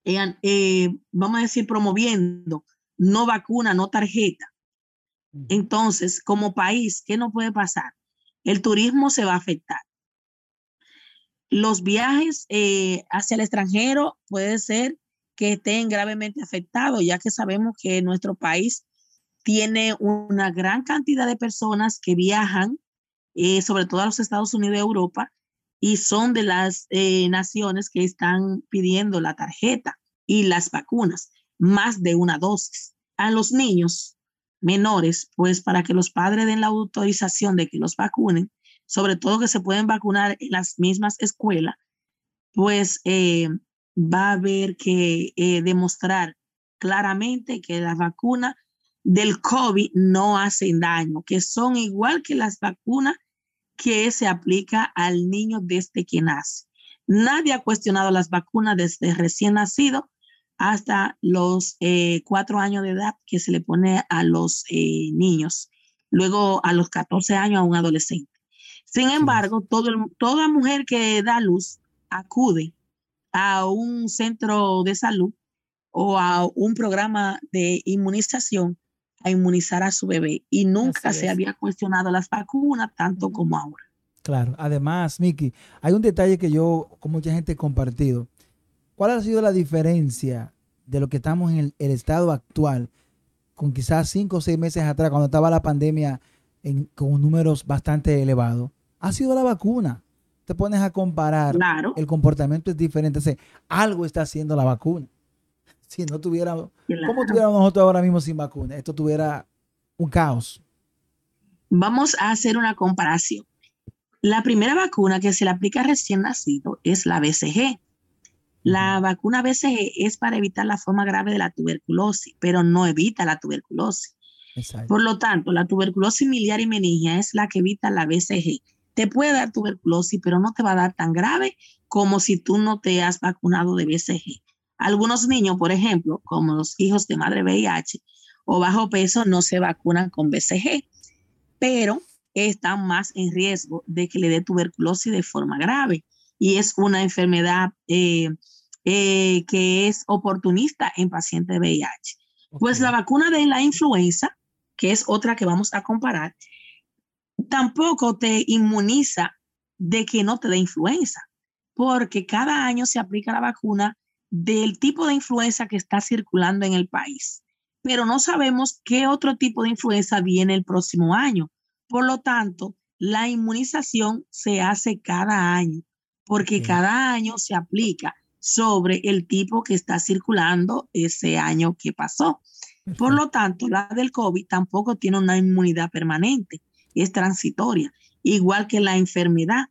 eh, 0.06 0.88
vamos 1.10 1.38
a 1.38 1.42
decir, 1.42 1.66
promoviendo 1.66 2.64
no 2.96 3.26
vacuna, 3.26 3.74
no 3.74 3.88
tarjeta. 3.88 4.46
Entonces, 5.48 6.22
como 6.22 6.54
país, 6.54 7.02
¿qué 7.04 7.16
no 7.18 7.30
puede 7.30 7.52
pasar? 7.52 7.92
El 8.44 8.62
turismo 8.62 9.10
se 9.10 9.24
va 9.24 9.34
a 9.34 9.38
afectar. 9.38 9.80
Los 11.50 11.82
viajes 11.82 12.46
eh, 12.48 13.04
hacia 13.10 13.34
el 13.34 13.40
extranjero 13.40 14.18
puede 14.28 14.58
ser 14.58 14.96
que 15.34 15.54
estén 15.54 15.88
gravemente 15.88 16.42
afectados, 16.42 17.04
ya 17.04 17.18
que 17.18 17.30
sabemos 17.30 17.76
que 17.78 18.00
nuestro 18.00 18.34
país 18.34 18.86
tiene 19.46 19.94
una 20.00 20.50
gran 20.50 20.82
cantidad 20.82 21.24
de 21.24 21.36
personas 21.36 22.00
que 22.02 22.16
viajan, 22.16 22.80
eh, 23.36 23.62
sobre 23.62 23.86
todo 23.86 24.00
a 24.00 24.06
los 24.06 24.18
Estados 24.18 24.54
Unidos 24.54 24.76
y 24.76 24.80
Europa, 24.80 25.32
y 25.78 25.98
son 25.98 26.32
de 26.32 26.42
las 26.42 26.88
eh, 26.90 27.28
naciones 27.28 27.88
que 27.88 28.02
están 28.02 28.64
pidiendo 28.70 29.20
la 29.20 29.36
tarjeta 29.36 30.00
y 30.26 30.42
las 30.48 30.72
vacunas, 30.72 31.30
más 31.60 32.02
de 32.02 32.16
una 32.16 32.38
dosis. 32.38 32.96
A 33.16 33.30
los 33.30 33.52
niños 33.52 34.16
menores, 34.60 35.30
pues 35.36 35.62
para 35.62 35.84
que 35.84 35.94
los 35.94 36.10
padres 36.10 36.46
den 36.46 36.60
la 36.60 36.66
autorización 36.66 37.54
de 37.54 37.68
que 37.68 37.78
los 37.78 37.94
vacunen, 37.94 38.50
sobre 38.84 39.14
todo 39.14 39.38
que 39.38 39.46
se 39.46 39.60
pueden 39.60 39.86
vacunar 39.86 40.36
en 40.40 40.50
las 40.50 40.74
mismas 40.76 41.20
escuelas, 41.20 41.76
pues 42.52 43.00
eh, 43.04 43.48
va 43.96 44.30
a 44.30 44.32
haber 44.32 44.76
que 44.76 45.32
eh, 45.36 45.62
demostrar 45.62 46.36
claramente 46.78 47.60
que 47.60 47.80
las 47.80 47.96
vacunas 47.96 48.56
del 49.08 49.40
COVID 49.40 49.92
no 49.94 50.36
hacen 50.36 50.80
daño, 50.80 51.22
que 51.22 51.40
son 51.40 51.76
igual 51.76 52.22
que 52.22 52.34
las 52.34 52.58
vacunas 52.58 53.14
que 53.76 54.10
se 54.10 54.26
aplica 54.26 54.82
al 54.82 55.30
niño 55.30 55.60
desde 55.62 56.04
que 56.04 56.22
nace. 56.22 56.64
Nadie 57.06 57.52
ha 57.52 57.62
cuestionado 57.62 58.10
las 58.10 58.30
vacunas 58.30 58.76
desde 58.76 59.14
recién 59.14 59.54
nacido 59.54 60.10
hasta 60.58 61.18
los 61.22 61.76
eh, 61.78 62.22
cuatro 62.24 62.58
años 62.58 62.82
de 62.82 62.90
edad 62.90 63.14
que 63.26 63.38
se 63.38 63.52
le 63.52 63.60
pone 63.60 64.02
a 64.08 64.24
los 64.24 64.64
eh, 64.70 65.12
niños, 65.12 65.70
luego 66.10 66.60
a 66.64 66.72
los 66.72 66.88
14 66.88 67.36
años 67.36 67.60
a 67.60 67.62
un 67.62 67.76
adolescente. 67.76 68.32
Sin 68.86 69.10
embargo, 69.10 69.60
todo 69.60 69.88
toda 70.18 70.48
mujer 70.48 70.84
que 70.84 71.22
da 71.22 71.38
luz 71.38 71.78
acude 72.10 72.74
a 73.30 73.66
un 73.66 74.08
centro 74.08 74.82
de 74.82 74.96
salud 74.96 75.32
o 75.92 76.18
a 76.18 76.44
un 76.56 76.74
programa 76.74 77.38
de 77.52 77.82
inmunización 77.84 78.76
a 79.26 79.30
inmunizar 79.30 79.82
a 79.82 79.90
su 79.90 80.06
bebé 80.06 80.44
y 80.50 80.66
nunca 80.66 81.12
se 81.12 81.28
había 81.28 81.52
cuestionado 81.52 82.12
las 82.12 82.30
vacunas 82.30 82.94
tanto 82.94 83.32
como 83.32 83.58
ahora. 83.58 83.82
Claro, 84.22 84.54
además, 84.56 85.18
Miki, 85.18 85.52
hay 85.80 85.94
un 85.94 86.00
detalle 86.00 86.38
que 86.38 86.48
yo, 86.48 86.88
con 87.00 87.10
mucha 87.10 87.32
gente 87.32 87.52
he 87.52 87.56
compartido. 87.56 88.28
¿Cuál 88.94 89.10
ha 89.10 89.20
sido 89.20 89.42
la 89.42 89.50
diferencia 89.50 90.52
de 90.86 91.00
lo 91.00 91.08
que 91.08 91.16
estamos 91.16 91.50
en 91.50 91.74
el, 91.76 91.90
estado 91.90 92.30
actual 92.30 92.88
con 93.56 93.72
quizás 93.72 94.08
cinco 94.10 94.36
o 94.36 94.40
seis 94.40 94.58
meses 94.58 94.84
atrás, 94.84 95.10
cuando 95.10 95.26
estaba 95.26 95.50
la 95.50 95.60
pandemia 95.62 96.20
con 96.94 97.20
números 97.20 97.66
bastante 97.66 98.22
elevados? 98.22 98.70
Ha 99.00 99.12
sido 99.12 99.34
la 99.34 99.42
vacuna. 99.42 100.04
Te 100.44 100.54
pones 100.54 100.80
a 100.82 100.90
comparar, 100.90 101.56
el 101.96 102.06
comportamiento 102.06 102.70
es 102.70 102.76
diferente. 102.76 103.18
algo 103.68 104.06
está 104.06 104.22
haciendo 104.22 104.54
la 104.54 104.62
vacuna 104.62 105.08
si 105.86 106.04
no 106.04 106.20
tuviera, 106.20 106.54
¿cómo 106.54 107.26
tuviéramos 107.26 107.60
nosotros 107.60 107.82
ahora 107.84 108.02
mismo 108.02 108.20
sin 108.20 108.36
vacuna? 108.36 108.76
Esto 108.76 108.94
tuviera 108.94 109.46
un 109.96 110.10
caos. 110.10 110.62
Vamos 111.70 112.16
a 112.20 112.30
hacer 112.30 112.56
una 112.56 112.74
comparación. 112.74 113.46
La 114.20 114.42
primera 114.42 114.74
vacuna 114.74 115.20
que 115.20 115.32
se 115.32 115.44
le 115.44 115.50
aplica 115.50 115.82
recién 115.82 116.22
nacido 116.22 116.80
es 116.82 117.06
la 117.06 117.20
BCG. 117.20 117.78
La 118.62 118.98
vacuna 118.98 119.42
BCG 119.42 119.92
es 119.96 120.16
para 120.16 120.36
evitar 120.36 120.66
la 120.66 120.78
forma 120.78 121.04
grave 121.04 121.32
de 121.32 121.38
la 121.38 121.50
tuberculosis, 121.50 122.34
pero 122.40 122.64
no 122.64 122.86
evita 122.86 123.24
la 123.24 123.38
tuberculosis. 123.38 124.16
Por 124.88 125.02
lo 125.02 125.18
tanto, 125.18 125.52
la 125.52 125.66
tuberculosis 125.66 126.26
miliar 126.26 126.60
y 126.60 126.66
meningia 126.66 127.18
es 127.18 127.34
la 127.34 127.46
que 127.46 127.60
evita 127.60 127.90
la 127.90 128.06
BCG. 128.06 128.62
Te 128.94 129.06
puede 129.06 129.32
dar 129.32 129.52
tuberculosis, 129.52 130.18
pero 130.22 130.40
no 130.40 130.52
te 130.52 130.62
va 130.62 130.72
a 130.72 130.76
dar 130.76 130.94
tan 130.94 131.12
grave 131.12 131.56
como 131.86 132.18
si 132.18 132.38
tú 132.38 132.58
no 132.58 132.80
te 132.80 133.02
has 133.02 133.20
vacunado 133.20 133.76
de 133.76 133.84
BCG. 133.84 134.42
Algunos 134.78 135.26
niños, 135.26 135.56
por 135.58 135.72
ejemplo, 135.72 136.20
como 136.24 136.54
los 136.54 136.74
hijos 136.78 137.06
de 137.06 137.16
madre 137.16 137.42
VIH 137.42 138.00
o 138.44 138.60
bajo 138.60 138.90
peso, 138.90 139.24
no 139.24 139.42
se 139.42 139.58
vacunan 139.58 140.10
con 140.10 140.30
BCG, 140.30 140.84
pero 141.58 142.02
están 142.34 142.86
más 142.86 143.12
en 143.14 143.32
riesgo 143.32 143.82
de 143.86 144.08
que 144.08 144.18
le 144.18 144.28
dé 144.28 144.40
tuberculosis 144.42 145.12
de 145.12 145.22
forma 145.22 145.58
grave. 145.58 146.04
Y 146.38 146.56
es 146.56 146.74
una 146.76 147.02
enfermedad 147.02 147.70
eh, 147.88 148.28
eh, 148.84 149.44
que 149.48 149.88
es 149.88 150.04
oportunista 150.06 150.92
en 150.96 151.08
pacientes 151.08 151.54
de 151.54 151.60
VIH. 151.60 152.16
Pues 152.50 152.80
la 152.80 152.90
vacuna 152.90 153.30
de 153.30 153.46
la 153.46 153.62
influenza, 153.62 154.36
que 154.76 154.92
es 154.92 155.04
otra 155.06 155.34
que 155.34 155.46
vamos 155.46 155.72
a 155.74 155.82
comparar, 155.82 156.36
tampoco 157.48 158.18
te 158.18 158.44
inmuniza 158.46 159.32
de 159.78 160.06
que 160.06 160.22
no 160.22 160.38
te 160.38 160.48
dé 160.48 160.58
influenza, 160.58 161.20
porque 161.74 162.26
cada 162.26 162.66
año 162.66 162.86
se 162.86 162.98
aplica 162.98 163.32
la 163.32 163.40
vacuna 163.40 163.96
del 164.30 164.78
tipo 164.78 165.06
de 165.06 165.14
influenza 165.14 165.66
que 165.66 165.76
está 165.76 166.00
circulando 166.00 166.66
en 166.66 166.74
el 166.74 166.88
país, 166.88 167.42
pero 167.82 168.06
no 168.06 168.18
sabemos 168.18 168.80
qué 168.84 169.06
otro 169.06 169.36
tipo 169.36 169.62
de 169.62 169.70
influenza 169.70 170.20
viene 170.20 170.54
el 170.54 170.64
próximo 170.64 171.14
año. 171.14 171.50
Por 171.88 172.04
lo 172.04 172.18
tanto, 172.18 172.74
la 172.98 173.28
inmunización 173.28 174.24
se 174.30 174.60
hace 174.60 175.00
cada 175.00 175.54
año, 175.54 175.82
porque 176.24 176.62
cada 176.62 177.12
año 177.12 177.38
se 177.38 177.54
aplica 177.54 178.14
sobre 178.38 179.00
el 179.04 179.26
tipo 179.26 179.62
que 179.62 179.74
está 179.74 179.98
circulando 179.98 180.88
ese 180.92 181.38
año 181.38 181.76
que 181.78 181.92
pasó. 181.92 182.40
Por 182.96 183.12
lo 183.12 183.30
tanto, 183.30 183.68
la 183.68 183.88
del 183.94 184.12
COVID 184.12 184.46
tampoco 184.46 184.96
tiene 184.96 185.18
una 185.18 185.36
inmunidad 185.36 185.90
permanente, 185.90 186.62
es 186.94 187.12
transitoria, 187.12 187.92
igual 188.22 188.66
que 188.66 188.80
la 188.80 188.96
enfermedad. 188.96 189.64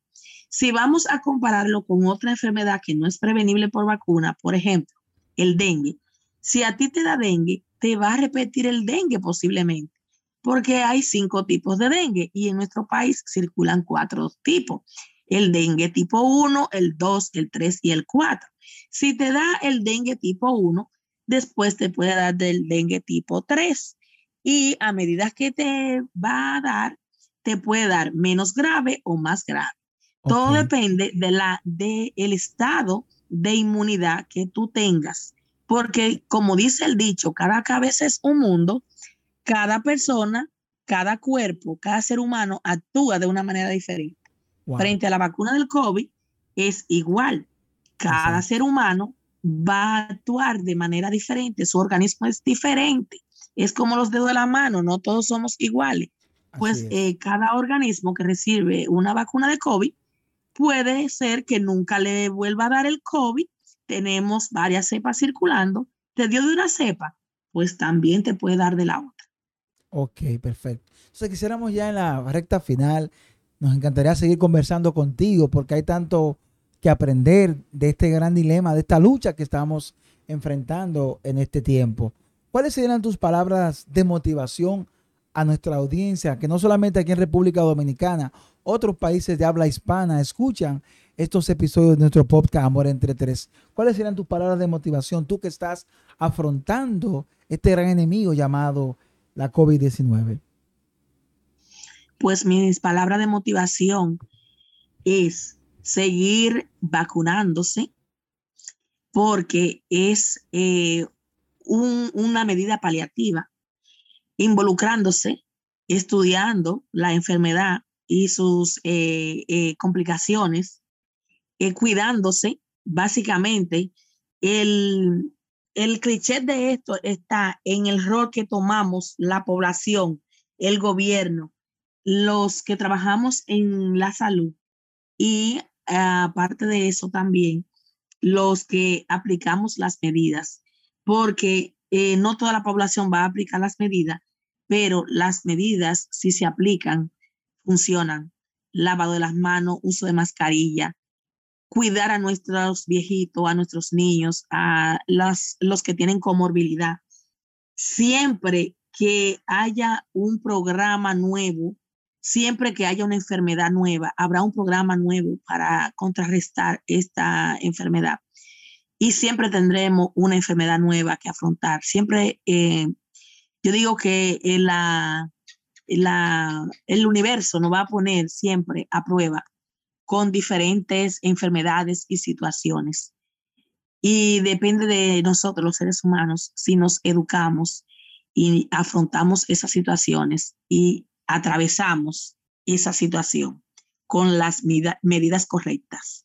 Si 0.58 0.72
vamos 0.72 1.06
a 1.10 1.20
compararlo 1.20 1.84
con 1.84 2.08
otra 2.08 2.32
enfermedad 2.32 2.80
que 2.82 2.96
no 2.96 3.08
es 3.08 3.18
prevenible 3.18 3.68
por 3.68 3.86
vacuna, 3.86 4.38
por 4.41 4.56
ejemplo, 4.56 4.98
el 5.36 5.58
dengue, 5.58 5.98
si 6.39 6.63
a 6.63 6.78
ti 6.78 6.89
te 6.89 7.04
da 7.04 7.18
dengue, 7.18 7.65
te 7.78 7.98
va 7.98 8.13
a 8.13 8.18
repetir 8.18 8.65
el 8.65 8.86
dengue 8.86 9.20
posiblemente, 9.20 9.94
porque 10.41 10.78
hay 10.78 11.02
cinco 11.02 11.46
tipos 11.46 11.78
de 11.78 11.89
dengue 11.89 12.32
y 12.32 12.48
en 12.48 12.56
nuestro 12.56 12.88
país 12.88 13.22
circulan 13.28 13.84
cuatro 13.84 14.32
tipos. 14.44 14.84
El 15.28 15.52
dengue 15.52 15.89
tipo 15.89 16.22
1, 16.22 16.70
el 16.72 16.98
2, 16.98 17.32
el 17.34 17.52
3 17.52 17.80
y 17.82 17.91
el 17.91 18.06
4. 18.06 18.50
Si 18.89 19.18
te 19.18 19.34
da 19.34 19.58
el 19.62 19.84
dengue 19.84 20.15
tipo 20.15 20.54
1, 20.54 20.89
después 21.28 21.76
te 21.76 21.89
puede 21.89 22.15
dar 22.15 22.34
del 22.34 22.70
dengue 22.70 23.02
tipo 23.02 23.41
3. 23.41 23.98
Y 24.41 24.78
a 24.80 24.94
medida 24.94 25.32
que 25.32 25.52
te 25.52 26.02
va 26.15 26.56
a 26.56 26.62
dar, 26.62 26.98
te 27.41 27.58
puede 27.58 27.89
dar 27.89 28.13
menos 28.13 28.54
grave 28.54 29.02
o 29.04 29.18
más 29.18 29.44
grave. 29.46 29.68
Todo 30.28 30.54
depende 30.54 31.12
de 31.14 31.32
la 31.32 31.62
del 31.64 32.34
estado 32.34 33.06
de 33.30 33.54
inmunidad 33.54 34.28
que 34.28 34.48
tú 34.48 34.68
tengas, 34.68 35.36
porque 35.68 36.24
como 36.28 36.56
dice 36.56 36.86
el 36.86 36.98
dicho, 36.98 37.34
cada 37.34 37.64
cabeza 37.64 38.06
es 38.06 38.20
un 38.24 38.40
mundo, 38.40 38.84
cada 39.44 39.82
persona, 39.82 40.50
cada 40.86 41.18
cuerpo, 41.18 41.78
cada 41.78 42.02
ser 42.02 42.20
humano 42.20 42.62
actúa 42.64 43.20
de 43.20 43.28
una 43.28 43.44
manera 43.44 43.70
diferente. 43.70 44.20
Frente 44.78 45.06
a 45.06 45.12
la 45.12 45.20
vacuna 45.20 45.54
del 45.54 45.68
COVID 45.68 46.10
es 46.56 46.86
igual. 46.88 47.48
Cada 47.98 48.42
ser 48.42 48.64
humano 48.64 49.14
va 49.46 49.84
a 49.84 50.08
actuar 50.08 50.62
de 50.62 50.76
manera 50.76 51.10
diferente, 51.12 51.66
su 51.66 51.78
organismo 51.78 52.26
es 52.28 52.44
diferente. 52.44 53.22
Es 53.56 53.74
como 53.74 53.96
los 53.96 54.10
dedos 54.10 54.28
de 54.28 54.34
la 54.34 54.48
mano, 54.48 54.82
no 54.82 54.98
todos 54.98 55.28
somos 55.28 55.56
iguales. 55.60 56.10
Pues 56.58 56.88
eh, 56.90 57.18
cada 57.20 57.54
organismo 57.56 58.14
que 58.14 58.24
recibe 58.24 58.88
una 58.88 59.14
vacuna 59.14 59.50
de 59.50 59.58
COVID 59.58 59.94
puede 60.56 61.10
ser 61.10 61.46
que 61.46 61.60
nunca 61.60 62.00
le 62.00 62.30
vuelva 62.30 62.65
a 62.65 62.70
dar 62.70 62.86
el 62.88 63.02
COVID. 63.04 63.46
Tenemos 63.86 64.50
varias 64.50 64.88
cepas 64.88 65.20
circulando. 65.20 65.88
Te 66.15 66.28
dio 66.28 66.41
de 66.41 66.54
una 66.54 66.70
cepa, 66.70 67.18
pues 67.52 67.78
también 67.78 68.24
te 68.24 68.34
puede 68.34 68.58
dar 68.58 68.76
de 68.76 68.86
la 68.86 69.00
otra. 69.00 69.26
Ok, 69.89 70.22
perfecto. 70.41 70.91
Entonces 71.06 71.30
quisiéramos 71.30 71.74
ya 71.74 71.89
en 71.89 71.96
la 71.96 72.22
recta 72.24 72.60
final, 72.60 73.12
nos 73.60 73.76
encantaría 73.76 74.15
seguir 74.15 74.38
conversando 74.38 74.94
contigo 74.94 75.50
porque 75.50 75.76
hay 75.76 75.84
tanto 75.84 76.38
que 76.82 76.89
aprender 76.89 77.58
de 77.72 77.89
este 77.89 78.10
gran 78.10 78.34
dilema, 78.34 78.74
de 78.74 78.82
esta 78.82 79.00
lucha 79.00 79.36
que 79.36 79.44
estamos 79.44 79.96
enfrentando 80.28 81.20
en 81.24 81.38
este 81.38 81.62
tiempo. 81.62 82.13
¿Cuáles 82.52 82.74
serían 82.74 83.02
tus 83.02 83.18
palabras 83.18 83.86
de 83.89 84.04
motivación 84.04 84.88
a 85.36 85.43
nuestra 85.43 85.76
audiencia, 85.76 86.39
que 86.39 86.48
no 86.48 86.58
solamente 86.58 86.98
aquí 86.98 87.12
en 87.12 87.17
República 87.17 87.60
Dominicana, 87.60 88.32
otros 88.63 88.95
países 88.95 89.38
de 89.38 89.43
habla 89.43 89.67
hispana 89.67 90.21
escuchan 90.21 90.82
estos 91.17 91.50
episodios 91.50 91.98
de 91.98 92.00
nuestro 92.00 92.26
podcast 92.26 92.65
Amor 92.65 92.88
entre 92.88 93.13
Tres. 93.13 93.50
¿Cuáles 93.74 93.98
serían 93.98 94.15
tus 94.15 94.26
palabras 94.26 94.58
de 94.58 94.67
motivación, 94.67 95.26
tú 95.26 95.39
que 95.41 95.50
estás 95.50 95.88
afrontando 96.17 97.28
este 97.50 97.71
gran 97.71 97.89
enemigo 97.89 98.34
llamado 98.34 98.98
la 99.34 99.52
COVID-19? 99.52 100.39
Pues 102.17 102.45
mis 102.45 102.80
palabras 102.80 103.19
de 103.19 103.28
motivación 103.28 104.19
es 105.04 105.58
seguir 105.82 106.69
vacunándose 106.80 107.91
porque 109.12 109.84
es 109.89 110.45
eh, 110.54 111.06
una 111.65 112.45
medida 112.45 112.80
paliativa, 112.80 113.50
involucrándose, 114.38 115.43
estudiando 115.88 116.84
la 116.91 117.13
enfermedad 117.13 117.82
y 118.08 118.30
sus 118.30 118.80
eh, 118.84 119.43
eh, 119.48 119.76
complicaciones, 119.78 120.82
eh, 121.60 121.74
cuidándose, 121.74 122.60
básicamente, 122.84 123.91
el, 124.41 125.34
el 125.74 126.00
cliché 126.00 126.41
de 126.41 126.74
esto 126.74 126.98
está 127.04 127.60
en 127.63 127.88
el 127.88 128.04
rol 128.04 128.30
que 128.32 128.45
tomamos 128.45 129.15
la 129.17 129.43
población, 129.43 130.21
el 130.58 130.80
gobierno, 130.80 131.54
los 132.04 132.62
que 132.62 132.78
trabajamos 132.78 133.43
en 133.48 133.98
la 133.98 134.12
salud 134.12 134.54
y 135.17 135.60
aparte 135.88 136.65
de 136.65 136.88
eso 136.88 137.10
también 137.10 137.65
los 138.21 138.65
que 138.65 139.06
aplicamos 139.08 139.78
las 139.78 140.00
medidas, 140.02 140.63
porque 141.04 141.75
no 141.91 142.38
toda 142.38 142.54
la 142.54 142.63
población 142.63 143.10
va 143.13 143.21
a 143.21 143.26
aplicar 143.26 143.60
las 143.60 143.80
medidas, 143.80 144.19
pero 144.67 145.04
las 145.08 145.45
medidas, 145.45 146.08
si 146.12 146.32
se 146.32 146.45
aplican, 146.45 147.12
funcionan. 147.63 148.32
Lavado 148.71 149.13
de 149.13 149.21
las 149.21 149.34
manos, 149.34 149.80
uso 149.84 150.06
de 150.06 150.12
mascarilla, 150.12 150.98
cuidar 151.69 152.12
a 152.12 152.19
nuestros 152.19 152.86
viejitos, 152.88 153.48
a 153.48 153.54
nuestros 153.54 153.93
niños, 153.93 154.45
a 154.50 155.00
los 155.08 155.84
que 155.84 155.93
tienen 155.93 156.19
comorbilidad. 156.19 156.98
Siempre 157.76 158.76
que 158.98 159.39
haya 159.45 160.06
un 160.13 160.41
programa 160.41 161.13
nuevo, 161.13 161.76
siempre 162.21 162.74
que 162.74 162.86
haya 162.86 163.06
una 163.06 163.15
enfermedad 163.15 163.71
nueva, 163.71 164.13
habrá 164.17 164.41
un 164.41 164.52
programa 164.52 164.95
nuevo 164.95 165.38
para 165.48 165.93
contrarrestar 165.95 166.84
esta 166.88 167.58
enfermedad. 167.62 168.19
Y 168.98 169.12
siempre 169.12 169.50
tendremos 169.50 170.10
una 170.16 170.36
enfermedad 170.36 170.80
nueva 170.80 171.18
que 171.18 171.30
afrontar. 171.30 171.82
Siempre, 171.84 172.42
eh, 172.46 172.88
yo 173.64 173.72
digo 173.72 173.96
que 173.96 174.40
la, 174.60 175.30
el 175.88 177.08
universo 177.08 177.60
nos 177.60 177.72
va 177.72 177.82
a 177.82 177.88
poner 177.88 178.30
siempre 178.30 178.88
a 178.92 179.04
prueba 179.04 179.44
con 180.06 180.32
diferentes 180.32 181.20
enfermedades 181.24 182.06
y 182.08 182.18
situaciones. 182.18 183.14
Y 184.02 184.42
depende 184.42 184.86
de 184.86 185.22
nosotros, 185.24 185.66
los 185.66 185.76
seres 185.78 186.04
humanos, 186.04 186.52
si 186.54 186.76
nos 186.76 187.00
educamos 187.04 187.86
y 188.34 188.68
afrontamos 188.70 189.50
esas 189.50 189.72
situaciones 189.72 190.56
y 190.70 191.08
atravesamos 191.26 192.38
esa 192.66 192.94
situación 192.94 193.64
con 194.08 194.38
las 194.38 194.64
medidas 194.64 195.46
correctas. 195.48 196.25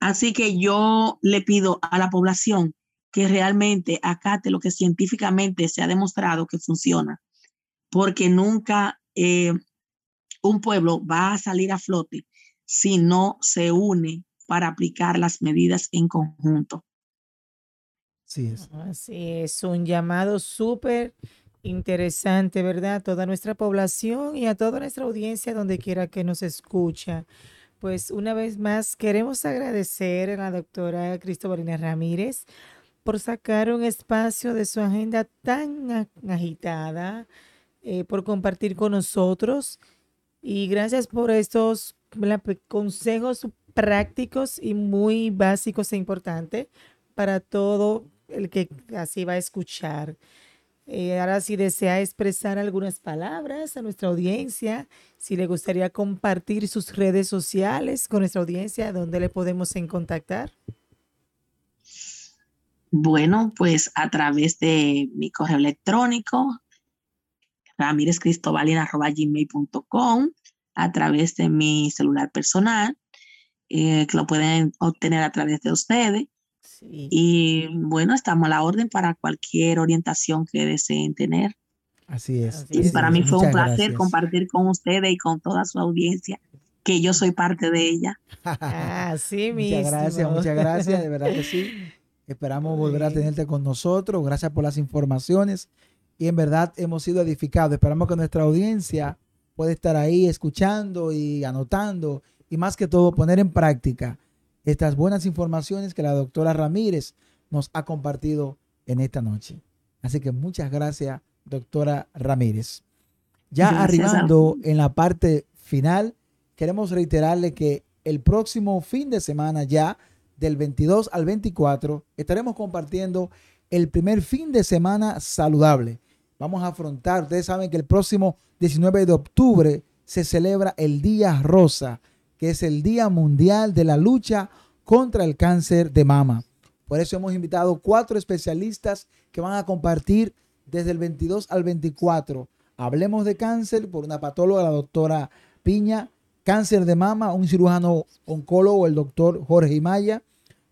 Así 0.00 0.32
que 0.32 0.58
yo 0.58 1.18
le 1.22 1.42
pido 1.42 1.78
a 1.82 1.98
la 1.98 2.10
población 2.10 2.74
que 3.10 3.26
realmente 3.26 3.98
acate 4.02 4.50
lo 4.50 4.60
que 4.60 4.70
científicamente 4.70 5.68
se 5.68 5.82
ha 5.82 5.86
demostrado 5.86 6.46
que 6.46 6.58
funciona 6.58 7.20
porque 7.90 8.28
nunca 8.28 9.00
eh, 9.14 9.52
un 10.42 10.60
pueblo 10.60 11.04
va 11.04 11.32
a 11.32 11.38
salir 11.38 11.72
a 11.72 11.78
flote 11.78 12.26
si 12.64 12.98
no 12.98 13.38
se 13.40 13.72
une 13.72 14.24
para 14.46 14.68
aplicar 14.68 15.18
las 15.18 15.42
medidas 15.42 15.88
en 15.92 16.08
conjunto. 16.08 16.84
Sí, 18.24 18.48
es. 18.48 18.68
Así 18.72 19.16
es, 19.16 19.62
un 19.64 19.86
llamado 19.86 20.38
súper 20.38 21.14
interesante, 21.62 22.62
¿verdad? 22.62 23.02
Toda 23.02 23.24
nuestra 23.24 23.54
población 23.54 24.36
y 24.36 24.46
a 24.46 24.54
toda 24.54 24.80
nuestra 24.80 25.04
audiencia 25.04 25.54
donde 25.54 25.78
quiera 25.78 26.08
que 26.08 26.24
nos 26.24 26.42
escucha. 26.42 27.24
Pues 27.78 28.10
una 28.10 28.34
vez 28.34 28.58
más 28.58 28.96
queremos 28.96 29.44
agradecer 29.44 30.30
a 30.30 30.36
la 30.36 30.50
doctora 30.50 31.16
Cristobalina 31.20 31.76
Ramírez 31.76 32.44
por 33.04 33.20
sacar 33.20 33.72
un 33.72 33.84
espacio 33.84 34.52
de 34.52 34.64
su 34.64 34.80
agenda 34.80 35.28
tan 35.42 36.08
agitada, 36.28 37.28
eh, 37.82 38.02
por 38.02 38.24
compartir 38.24 38.74
con 38.74 38.92
nosotros 38.92 39.78
y 40.42 40.66
gracias 40.66 41.06
por 41.06 41.30
estos 41.30 41.94
consejos 42.66 43.46
prácticos 43.74 44.58
y 44.60 44.74
muy 44.74 45.30
básicos 45.30 45.92
e 45.92 45.96
importantes 45.96 46.66
para 47.14 47.38
todo 47.38 48.06
el 48.26 48.50
que 48.50 48.68
así 48.96 49.24
va 49.24 49.34
a 49.34 49.38
escuchar. 49.38 50.16
Eh, 50.90 51.20
ahora, 51.20 51.42
si 51.42 51.56
desea 51.56 52.00
expresar 52.00 52.56
algunas 52.56 52.98
palabras 52.98 53.76
a 53.76 53.82
nuestra 53.82 54.08
audiencia, 54.08 54.88
si 55.18 55.36
le 55.36 55.46
gustaría 55.46 55.90
compartir 55.90 56.66
sus 56.66 56.96
redes 56.96 57.28
sociales 57.28 58.08
con 58.08 58.20
nuestra 58.20 58.40
audiencia, 58.40 58.90
¿dónde 58.94 59.20
le 59.20 59.28
podemos 59.28 59.76
en 59.76 59.86
contactar? 59.86 60.50
Bueno, 62.90 63.52
pues 63.54 63.92
a 63.96 64.08
través 64.08 64.58
de 64.60 65.10
mi 65.14 65.30
correo 65.30 65.58
electrónico, 65.58 66.58
ramirezcristobalina.gmail.com 67.76 70.30
a 70.74 70.92
través 70.92 71.36
de 71.36 71.50
mi 71.50 71.90
celular 71.90 72.30
personal, 72.30 72.96
eh, 73.68 74.06
que 74.06 74.16
lo 74.16 74.26
pueden 74.26 74.72
obtener 74.78 75.22
a 75.22 75.32
través 75.32 75.60
de 75.60 75.70
ustedes. 75.70 76.28
Y 76.80 77.68
bueno, 77.74 78.14
estamos 78.14 78.46
a 78.46 78.50
la 78.50 78.62
orden 78.62 78.88
para 78.88 79.14
cualquier 79.14 79.78
orientación 79.78 80.46
que 80.46 80.66
deseen 80.66 81.14
tener. 81.14 81.56
Así 82.06 82.42
es. 82.42 82.66
y 82.70 82.88
para 82.90 83.10
mí 83.10 83.22
fue 83.22 83.38
un 83.38 83.50
placer 83.50 83.94
compartir 83.94 84.48
con 84.48 84.66
ustedes 84.66 85.10
y 85.12 85.18
con 85.18 85.40
toda 85.40 85.66
su 85.66 85.78
audiencia, 85.78 86.40
que 86.82 87.02
yo 87.02 87.12
soy 87.12 87.32
parte 87.32 87.70
de 87.70 87.88
ella. 87.88 88.20
Así 88.42 89.52
mismo. 89.52 89.76
Muchas 89.76 89.92
gracias, 89.92 90.30
muchas 90.30 90.56
gracias, 90.56 91.02
de 91.02 91.08
verdad 91.08 91.32
que 91.32 91.44
sí. 91.44 91.70
Esperamos 92.26 92.78
volver 92.78 93.02
a 93.04 93.10
tenerte 93.10 93.46
con 93.46 93.62
nosotros. 93.62 94.24
Gracias 94.24 94.50
por 94.52 94.64
las 94.64 94.76
informaciones 94.78 95.68
y 96.18 96.28
en 96.28 96.36
verdad 96.36 96.72
hemos 96.76 97.02
sido 97.02 97.22
edificados. 97.22 97.72
Esperamos 97.72 98.08
que 98.08 98.16
nuestra 98.16 98.42
audiencia 98.42 99.18
pueda 99.54 99.72
estar 99.72 99.96
ahí 99.96 100.26
escuchando 100.26 101.12
y 101.12 101.44
anotando 101.44 102.22
y 102.48 102.56
más 102.56 102.76
que 102.76 102.88
todo 102.88 103.12
poner 103.12 103.38
en 103.38 103.50
práctica 103.50 104.18
estas 104.70 104.96
buenas 104.96 105.24
informaciones 105.24 105.94
que 105.94 106.02
la 106.02 106.12
doctora 106.12 106.52
Ramírez 106.52 107.14
nos 107.48 107.70
ha 107.72 107.86
compartido 107.86 108.58
en 108.84 109.00
esta 109.00 109.22
noche. 109.22 109.62
Así 110.02 110.20
que 110.20 110.30
muchas 110.30 110.70
gracias, 110.70 111.22
doctora 111.46 112.08
Ramírez. 112.12 112.82
Ya 113.50 113.82
arribando 113.82 114.56
en 114.62 114.76
la 114.76 114.92
parte 114.92 115.46
final, 115.54 116.14
queremos 116.54 116.90
reiterarle 116.90 117.54
que 117.54 117.82
el 118.04 118.20
próximo 118.20 118.82
fin 118.82 119.08
de 119.08 119.20
semana 119.20 119.62
ya, 119.62 119.96
del 120.36 120.56
22 120.58 121.08
al 121.12 121.24
24, 121.24 122.04
estaremos 122.18 122.54
compartiendo 122.54 123.30
el 123.70 123.88
primer 123.88 124.20
fin 124.20 124.52
de 124.52 124.64
semana 124.64 125.18
saludable. 125.18 125.98
Vamos 126.38 126.62
a 126.62 126.68
afrontar, 126.68 127.22
ustedes 127.22 127.46
saben 127.46 127.70
que 127.70 127.78
el 127.78 127.86
próximo 127.86 128.36
19 128.60 129.06
de 129.06 129.12
octubre 129.12 129.82
se 130.04 130.24
celebra 130.24 130.74
el 130.76 131.00
Día 131.00 131.40
Rosa, 131.42 132.00
que 132.38 132.50
es 132.50 132.62
el 132.62 132.82
Día 132.82 133.08
Mundial 133.08 133.74
de 133.74 133.84
la 133.84 133.96
Lucha 133.96 134.48
contra 134.84 135.24
el 135.24 135.36
Cáncer 135.36 135.92
de 135.92 136.04
Mama. 136.04 136.44
Por 136.86 137.00
eso 137.00 137.16
hemos 137.16 137.34
invitado 137.34 137.78
cuatro 137.80 138.16
especialistas 138.16 139.08
que 139.30 139.42
van 139.42 139.52
a 139.52 139.66
compartir 139.66 140.34
desde 140.64 140.92
el 140.92 140.98
22 140.98 141.46
al 141.50 141.64
24. 141.64 142.48
Hablemos 142.76 143.24
de 143.24 143.36
cáncer 143.36 143.90
por 143.90 144.04
una 144.04 144.20
patóloga, 144.20 144.62
la 144.62 144.70
doctora 144.70 145.30
Piña, 145.62 146.10
cáncer 146.44 146.86
de 146.86 146.96
mama, 146.96 147.34
un 147.34 147.46
cirujano 147.46 148.06
oncólogo, 148.24 148.86
el 148.86 148.94
doctor 148.94 149.44
Jorge 149.44 149.74
Imaya, 149.74 150.22